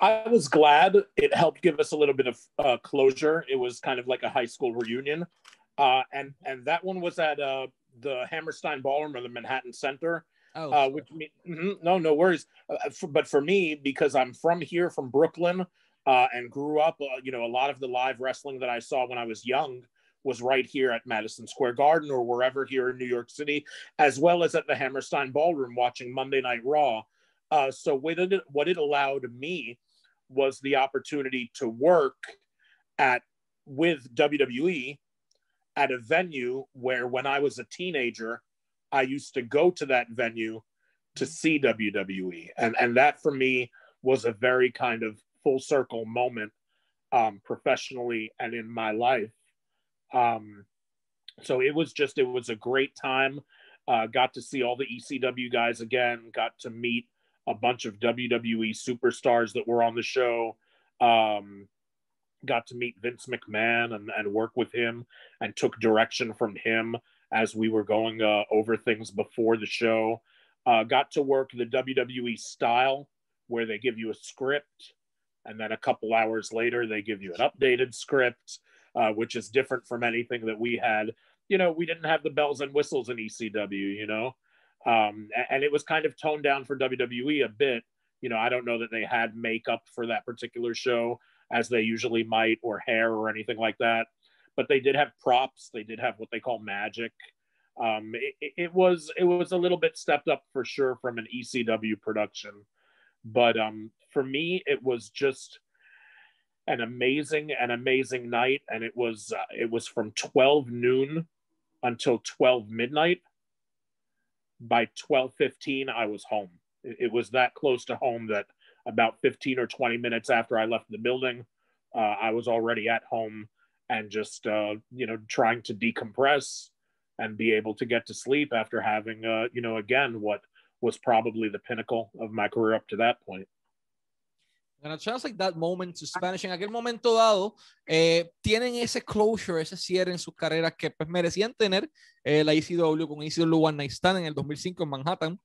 I 0.00 0.26
was 0.30 0.48
glad 0.48 0.96
it 1.16 1.34
helped 1.34 1.60
give 1.60 1.78
us 1.78 1.92
a 1.92 1.96
little 1.96 2.14
bit 2.14 2.26
of 2.26 2.38
uh, 2.58 2.76
closure. 2.78 3.44
It 3.50 3.56
was 3.56 3.80
kind 3.80 4.00
of 4.00 4.06
like 4.06 4.22
a 4.22 4.30
high 4.30 4.46
school 4.46 4.72
reunion, 4.72 5.26
uh, 5.76 6.02
and 6.12 6.32
and 6.46 6.64
that 6.64 6.82
one 6.82 7.00
was 7.00 7.18
at 7.18 7.38
uh, 7.38 7.66
the 8.00 8.24
Hammerstein 8.30 8.80
Ballroom 8.80 9.14
or 9.14 9.20
the 9.20 9.28
Manhattan 9.28 9.72
Center. 9.72 10.24
Oh, 10.54 10.72
uh, 10.72 10.88
which 10.88 11.10
me- 11.12 11.32
mhm, 11.48 11.82
no, 11.82 11.98
no 11.98 12.14
worries. 12.14 12.46
Uh, 12.68 12.90
for, 12.90 13.08
but 13.08 13.28
for 13.28 13.40
me, 13.40 13.74
because 13.74 14.14
I'm 14.14 14.32
from 14.32 14.60
here, 14.60 14.88
from 14.88 15.10
Brooklyn, 15.10 15.66
uh, 16.10 16.26
and 16.32 16.50
grew 16.50 16.80
up, 16.80 16.96
uh, 17.00 17.20
you 17.22 17.30
know, 17.30 17.44
a 17.44 17.46
lot 17.46 17.70
of 17.70 17.78
the 17.78 17.86
live 17.86 18.18
wrestling 18.18 18.58
that 18.58 18.68
I 18.68 18.80
saw 18.80 19.06
when 19.06 19.16
I 19.16 19.26
was 19.26 19.46
young 19.46 19.82
was 20.24 20.42
right 20.42 20.66
here 20.66 20.90
at 20.90 21.06
Madison 21.06 21.46
Square 21.46 21.74
Garden 21.74 22.10
or 22.10 22.24
wherever 22.24 22.66
here 22.66 22.90
in 22.90 22.98
New 22.98 23.06
York 23.06 23.30
City, 23.30 23.64
as 23.96 24.18
well 24.18 24.42
as 24.42 24.56
at 24.56 24.66
the 24.66 24.74
Hammerstein 24.74 25.30
Ballroom 25.30 25.76
watching 25.76 26.12
Monday 26.12 26.40
Night 26.40 26.62
Raw. 26.64 27.02
Uh, 27.52 27.70
so 27.70 27.94
what 27.94 28.18
it, 28.18 28.42
what 28.48 28.66
it 28.66 28.76
allowed 28.76 29.32
me 29.32 29.78
was 30.28 30.58
the 30.58 30.74
opportunity 30.74 31.52
to 31.54 31.68
work 31.68 32.16
at 32.98 33.22
with 33.64 34.12
WWE 34.16 34.98
at 35.76 35.92
a 35.92 35.98
venue 35.98 36.64
where 36.72 37.06
when 37.06 37.24
I 37.24 37.38
was 37.38 37.60
a 37.60 37.66
teenager, 37.70 38.42
I 38.90 39.02
used 39.02 39.34
to 39.34 39.42
go 39.42 39.70
to 39.70 39.86
that 39.86 40.08
venue 40.10 40.60
to 41.14 41.24
see 41.24 41.60
WWE. 41.60 42.48
And 42.58 42.74
and 42.80 42.96
that 42.96 43.22
for 43.22 43.30
me 43.30 43.70
was 44.02 44.24
a 44.24 44.32
very 44.32 44.72
kind 44.72 45.04
of 45.04 45.20
full 45.42 45.58
circle 45.58 46.04
moment 46.04 46.52
um, 47.12 47.40
professionally 47.44 48.32
and 48.38 48.54
in 48.54 48.70
my 48.70 48.92
life. 48.92 49.32
Um, 50.12 50.64
so 51.42 51.60
it 51.60 51.74
was 51.74 51.92
just 51.92 52.18
it 52.18 52.28
was 52.28 52.48
a 52.48 52.56
great 52.56 52.94
time. 52.94 53.40
Uh, 53.88 54.06
got 54.06 54.34
to 54.34 54.42
see 54.42 54.62
all 54.62 54.76
the 54.76 54.86
ECW 54.86 55.50
guys 55.52 55.80
again. 55.80 56.30
Got 56.32 56.58
to 56.60 56.70
meet 56.70 57.06
a 57.48 57.54
bunch 57.54 57.84
of 57.84 57.98
WWE 57.98 58.70
superstars 58.70 59.54
that 59.54 59.66
were 59.66 59.82
on 59.82 59.94
the 59.94 60.02
show. 60.02 60.56
Um, 61.00 61.68
got 62.46 62.66
to 62.68 62.74
meet 62.74 62.96
Vince 63.00 63.26
McMahon 63.26 63.94
and, 63.94 64.10
and 64.16 64.32
work 64.32 64.52
with 64.54 64.72
him 64.72 65.06
and 65.40 65.56
took 65.56 65.80
direction 65.80 66.32
from 66.32 66.56
him 66.56 66.96
as 67.32 67.54
we 67.54 67.68
were 67.68 67.84
going 67.84 68.22
uh, 68.22 68.42
over 68.50 68.76
things 68.76 69.10
before 69.10 69.56
the 69.56 69.66
show. 69.66 70.20
Uh, 70.66 70.84
got 70.84 71.10
to 71.12 71.22
work 71.22 71.50
the 71.52 71.64
WWE 71.64 72.38
style 72.38 73.08
where 73.48 73.66
they 73.66 73.78
give 73.78 73.98
you 73.98 74.10
a 74.10 74.14
script 74.14 74.92
and 75.46 75.58
then 75.58 75.72
a 75.72 75.76
couple 75.76 76.14
hours 76.14 76.52
later 76.52 76.86
they 76.86 77.02
give 77.02 77.22
you 77.22 77.34
an 77.34 77.50
updated 77.50 77.94
script, 77.94 78.58
uh, 78.94 79.10
which 79.10 79.36
is 79.36 79.48
different 79.48 79.86
from 79.86 80.02
anything 80.02 80.46
that 80.46 80.58
we 80.58 80.76
had. 80.82 81.12
You 81.48 81.58
know, 81.58 81.72
we 81.72 81.86
didn't 81.86 82.04
have 82.04 82.22
the 82.22 82.30
bells 82.30 82.60
and 82.60 82.72
whistles 82.72 83.08
in 83.08 83.16
ECW, 83.16 83.72
you 83.72 84.06
know, 84.06 84.34
um, 84.86 85.28
and 85.50 85.62
it 85.62 85.72
was 85.72 85.82
kind 85.82 86.06
of 86.06 86.14
toned 86.20 86.42
down 86.42 86.64
for 86.64 86.78
WWE 86.78 87.44
a 87.44 87.48
bit. 87.48 87.84
You 88.20 88.28
know, 88.28 88.36
I 88.36 88.48
don't 88.48 88.66
know 88.66 88.78
that 88.78 88.90
they 88.90 89.04
had 89.04 89.36
makeup 89.36 89.82
for 89.94 90.06
that 90.06 90.24
particular 90.24 90.74
show 90.74 91.18
as 91.52 91.68
they 91.68 91.80
usually 91.80 92.22
might, 92.22 92.58
or 92.62 92.78
hair 92.78 93.12
or 93.12 93.28
anything 93.28 93.58
like 93.58 93.76
that. 93.78 94.06
But 94.56 94.68
they 94.68 94.80
did 94.80 94.94
have 94.94 95.12
props. 95.20 95.70
They 95.72 95.82
did 95.82 95.98
have 96.00 96.14
what 96.18 96.28
they 96.30 96.40
call 96.40 96.58
magic. 96.58 97.12
Um, 97.82 98.12
it, 98.14 98.52
it, 98.56 98.74
was 98.74 99.10
it 99.16 99.24
was 99.24 99.52
a 99.52 99.56
little 99.56 99.78
bit 99.78 99.96
stepped 99.96 100.28
up 100.28 100.44
for 100.52 100.64
sure 100.64 100.96
from 101.00 101.18
an 101.18 101.26
ECW 101.34 102.00
production, 102.00 102.52
but 103.24 103.58
um, 103.58 103.90
for 104.10 104.22
me 104.22 104.62
it 104.66 104.82
was 104.82 105.10
just 105.10 105.60
an 106.66 106.80
amazing 106.80 107.50
an 107.58 107.70
amazing 107.70 108.30
night, 108.30 108.62
and 108.68 108.84
it 108.84 108.96
was 108.96 109.32
uh, 109.36 109.42
it 109.58 109.70
was 109.70 109.86
from 109.86 110.12
twelve 110.12 110.70
noon 110.70 111.26
until 111.82 112.18
twelve 112.18 112.68
midnight. 112.70 113.22
By 114.60 114.88
twelve 114.98 115.34
fifteen, 115.34 115.88
I 115.88 116.06
was 116.06 116.24
home. 116.24 116.50
It, 116.84 116.96
it 117.00 117.12
was 117.12 117.30
that 117.30 117.54
close 117.54 117.84
to 117.86 117.96
home 117.96 118.28
that 118.28 118.46
about 118.86 119.20
15 119.20 119.58
or 119.58 119.66
20 119.66 119.96
minutes 119.98 120.30
after 120.30 120.58
I 120.58 120.64
left 120.64 120.90
the 120.90 120.98
building, 120.98 121.44
uh, 121.94 121.98
I 122.20 122.30
was 122.30 122.48
already 122.48 122.88
at 122.88 123.02
home 123.04 123.48
and 123.88 124.10
just, 124.10 124.46
uh, 124.46 124.74
you 124.90 125.06
know, 125.06 125.18
trying 125.28 125.62
to 125.62 125.74
decompress 125.74 126.68
and 127.18 127.36
be 127.36 127.52
able 127.52 127.74
to 127.74 127.84
get 127.84 128.06
to 128.06 128.14
sleep 128.14 128.52
after 128.54 128.80
having, 128.80 129.24
uh, 129.24 129.48
you 129.52 129.60
know, 129.60 129.76
again, 129.76 130.20
what 130.20 130.40
was 130.80 130.98
probably 130.98 131.48
the 131.48 131.58
pinnacle 131.58 132.10
of 132.20 132.30
my 132.30 132.48
career 132.48 132.74
up 132.74 132.86
to 132.88 132.96
that 132.96 133.16
point. 133.24 133.46
And 134.82 134.94
it 134.94 135.02
sounds 135.02 135.24
like 135.24 135.36
that 135.36 135.56
moment 135.56 135.96
to 135.96 136.06
Spanish. 136.06 136.44
En 136.44 136.52
aquel 136.52 136.70
momento 136.70 137.14
dado, 137.14 137.54
eh, 137.86 138.30
tienen 138.42 138.76
ese 138.76 139.02
closure, 139.02 139.60
ese 139.60 139.76
cierre 139.76 140.10
en 140.10 140.18
sus 140.18 140.34
carreras 140.34 140.74
que 140.74 140.90
pues, 140.90 141.06
merecían 141.06 141.52
tener 141.52 141.90
eh, 142.24 142.42
la 142.42 142.54
ECW 142.54 143.06
con 143.06 143.22
ECW 143.22 143.62
One 143.62 143.76
Night 143.76 143.90
Stand 143.90 144.20
en 144.20 144.24
el 144.24 144.34
2005 144.34 144.82
en 144.82 144.88
Manhattan. 144.88 145.40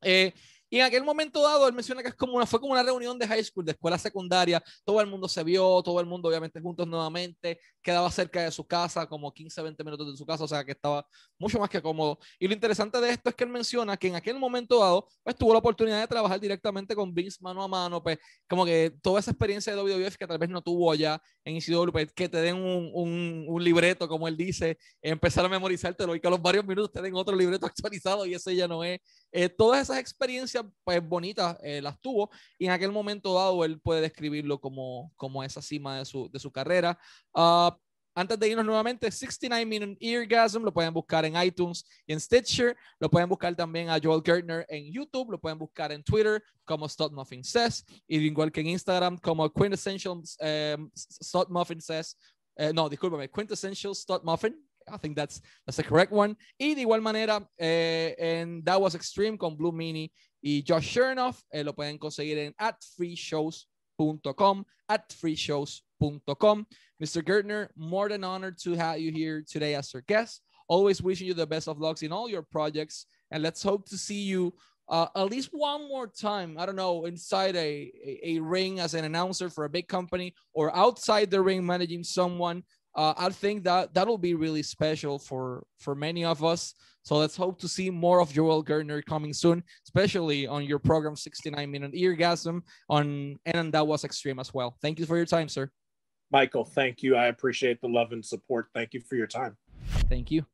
Eh, 0.00 0.32
Y 0.70 0.78
en 0.78 0.84
aquel 0.84 1.02
momento 1.02 1.42
dado, 1.42 1.66
él 1.66 1.74
menciona 1.74 2.00
que 2.02 2.08
es 2.08 2.14
como 2.14 2.34
una, 2.34 2.46
fue 2.46 2.60
como 2.60 2.72
una 2.72 2.82
reunión 2.82 3.18
de 3.18 3.26
high 3.26 3.42
school, 3.44 3.64
de 3.64 3.72
escuela 3.72 3.98
secundaria. 3.98 4.62
Todo 4.84 5.00
el 5.00 5.08
mundo 5.08 5.28
se 5.28 5.42
vio, 5.42 5.82
todo 5.82 6.00
el 6.00 6.06
mundo 6.06 6.28
obviamente 6.28 6.60
juntos 6.60 6.86
nuevamente. 6.86 7.60
Quedaba 7.82 8.10
cerca 8.10 8.42
de 8.42 8.52
su 8.52 8.64
casa, 8.66 9.06
como 9.06 9.32
15, 9.32 9.62
20 9.62 9.84
minutos 9.84 10.12
de 10.12 10.16
su 10.16 10.24
casa, 10.24 10.44
o 10.44 10.48
sea 10.48 10.64
que 10.64 10.72
estaba 10.72 11.04
mucho 11.38 11.58
más 11.58 11.68
que 11.68 11.82
cómodo. 11.82 12.18
Y 12.38 12.46
lo 12.46 12.54
interesante 12.54 13.00
de 13.00 13.10
esto 13.10 13.30
es 13.30 13.34
que 13.34 13.44
él 13.44 13.50
menciona 13.50 13.96
que 13.96 14.08
en 14.08 14.14
aquel 14.14 14.38
momento 14.38 14.78
dado, 14.78 15.08
pues 15.24 15.34
tuvo 15.36 15.52
la 15.52 15.58
oportunidad 15.58 16.00
de 16.00 16.06
trabajar 16.06 16.38
directamente 16.38 16.94
con 16.94 17.12
Vince 17.12 17.38
mano 17.40 17.62
a 17.62 17.68
mano, 17.68 18.02
pues 18.02 18.18
como 18.48 18.64
que 18.64 18.92
toda 19.02 19.20
esa 19.20 19.32
experiencia 19.32 19.74
de 19.74 19.82
WWF 19.82 20.16
que 20.16 20.26
tal 20.26 20.38
vez 20.38 20.50
no 20.50 20.62
tuvo 20.62 20.92
allá 20.92 21.20
en 21.44 21.56
ECW, 21.56 21.90
pues, 21.90 22.12
que 22.12 22.28
te 22.28 22.38
den 22.38 22.56
un, 22.56 22.90
un, 22.92 23.44
un, 23.48 23.64
libreto, 23.64 24.08
como 24.08 24.28
él 24.28 24.36
dice, 24.36 24.78
empezar 25.02 25.44
a 25.44 25.48
memorizártelo 25.48 26.14
y 26.14 26.20
que 26.20 26.26
a 26.26 26.30
los 26.30 26.42
varios 26.42 26.64
minutos 26.66 26.92
te 26.92 27.02
den 27.02 27.14
otro 27.14 27.34
libreto 27.34 27.66
actualizado 27.66 28.26
y 28.26 28.34
ese 28.34 28.54
ya 28.54 28.68
no 28.68 28.84
es. 28.84 29.00
Eh, 29.32 29.48
todas 29.48 29.82
esas 29.82 29.98
experiencias 29.98 30.64
pues 30.84 31.06
bonitas 31.06 31.56
eh, 31.62 31.80
las 31.80 32.00
tuvo 32.00 32.30
y 32.58 32.66
en 32.66 32.72
aquel 32.72 32.90
momento 32.90 33.34
dado 33.34 33.64
él 33.64 33.80
puede 33.80 34.00
describirlo 34.00 34.60
como, 34.60 35.12
como 35.16 35.44
esa 35.44 35.62
cima 35.62 35.98
de 35.98 36.04
su, 36.04 36.28
de 36.30 36.38
su 36.38 36.50
carrera. 36.50 36.98
Uh, 37.32 37.70
antes 38.14 38.38
de 38.38 38.48
irnos 38.48 38.66
nuevamente, 38.66 39.10
69 39.10 39.64
Minute 39.64 39.96
Eargasm 40.00 40.62
lo 40.62 40.72
pueden 40.72 40.92
buscar 40.92 41.24
en 41.24 41.40
iTunes 41.40 41.84
y 42.06 42.12
en 42.12 42.20
Stitcher. 42.20 42.76
Lo 42.98 43.08
pueden 43.08 43.28
buscar 43.28 43.54
también 43.54 43.88
a 43.88 44.00
Joel 44.02 44.22
Gertner 44.24 44.66
en 44.68 44.92
YouTube. 44.92 45.30
Lo 45.30 45.38
pueden 45.38 45.58
buscar 45.58 45.92
en 45.92 46.02
Twitter 46.02 46.42
como 46.64 46.88
Stott 46.88 47.12
Muffin 47.12 47.44
Says. 47.44 47.84
Y 48.08 48.18
igual 48.18 48.50
que 48.50 48.60
en 48.60 48.68
Instagram 48.68 49.16
como 49.18 49.48
Quintessential 49.52 50.14
um, 50.14 50.90
Muffin 51.48 51.80
Says. 51.80 52.16
Eh, 52.56 52.72
no, 52.74 52.88
discúlpame, 52.88 53.30
Quintessential 53.30 53.94
Stott 53.94 54.24
Muffin. 54.24 54.69
I 54.92 54.96
think 54.96 55.16
that's, 55.16 55.40
that's 55.66 55.76
the 55.76 55.82
correct 55.82 56.12
one. 56.12 56.36
Y 56.58 56.74
de 56.74 56.84
igual 56.84 57.02
manera, 57.02 57.46
eh, 57.58 58.14
en 58.18 58.62
That 58.64 58.80
Was 58.80 58.94
Extreme 58.94 59.36
con 59.38 59.56
Blue 59.56 59.72
Meanie 59.72 60.12
y 60.42 60.62
Josh 60.66 60.92
Chernoff, 60.92 61.42
eh, 61.52 61.62
lo 61.62 61.72
pueden 61.72 61.98
conseguir 61.98 62.38
en 62.38 62.54
adfreeshows.com, 62.58 64.64
adfreeshows.com. 64.90 66.66
Mr. 67.02 67.22
Gertner, 67.22 67.68
more 67.76 68.08
than 68.08 68.24
honored 68.24 68.58
to 68.58 68.74
have 68.74 69.00
you 69.00 69.12
here 69.12 69.44
today 69.48 69.74
as 69.74 69.94
our 69.94 70.02
guest. 70.02 70.42
Always 70.68 71.02
wishing 71.02 71.26
you 71.26 71.34
the 71.34 71.46
best 71.46 71.68
of 71.68 71.80
lucks 71.80 72.02
in 72.02 72.12
all 72.12 72.28
your 72.28 72.42
projects. 72.42 73.06
And 73.30 73.42
let's 73.42 73.62
hope 73.62 73.88
to 73.88 73.96
see 73.96 74.20
you 74.22 74.52
uh, 74.90 75.06
at 75.14 75.30
least 75.30 75.50
one 75.52 75.88
more 75.88 76.08
time. 76.08 76.56
I 76.58 76.66
don't 76.66 76.76
know, 76.76 77.06
inside 77.06 77.54
a, 77.54 77.92
a, 78.04 78.36
a 78.36 78.38
ring 78.40 78.80
as 78.80 78.94
an 78.94 79.04
announcer 79.04 79.48
for 79.48 79.64
a 79.64 79.68
big 79.68 79.86
company 79.86 80.34
or 80.52 80.76
outside 80.76 81.30
the 81.30 81.40
ring 81.40 81.64
managing 81.64 82.02
someone 82.02 82.64
uh, 83.00 83.14
I 83.16 83.30
think 83.30 83.64
that 83.64 83.94
that'll 83.94 84.18
be 84.18 84.34
really 84.34 84.62
special 84.62 85.18
for 85.18 85.64
for 85.78 85.94
many 85.94 86.22
of 86.22 86.44
us. 86.44 86.74
So 87.02 87.16
let's 87.16 87.34
hope 87.34 87.58
to 87.60 87.68
see 87.68 87.88
more 87.88 88.20
of 88.20 88.30
Joel 88.30 88.62
Gertner 88.62 89.02
coming 89.02 89.32
soon, 89.32 89.64
especially 89.86 90.46
on 90.46 90.64
your 90.64 90.78
program 90.78 91.16
69 91.16 91.70
Minute 91.70 91.94
Eargasm 91.94 92.60
on 92.90 93.38
and 93.46 93.72
that 93.72 93.86
was 93.86 94.04
extreme 94.04 94.38
as 94.38 94.52
well. 94.52 94.76
Thank 94.82 94.98
you 94.98 95.06
for 95.06 95.16
your 95.16 95.24
time, 95.24 95.48
sir. 95.48 95.70
Michael, 96.30 96.66
thank 96.66 97.02
you. 97.02 97.16
I 97.16 97.28
appreciate 97.28 97.80
the 97.80 97.88
love 97.88 98.12
and 98.12 98.22
support. 98.22 98.66
Thank 98.74 98.92
you 98.92 99.00
for 99.00 99.16
your 99.16 99.26
time. 99.26 99.56
Thank 100.10 100.30
you. 100.30 100.44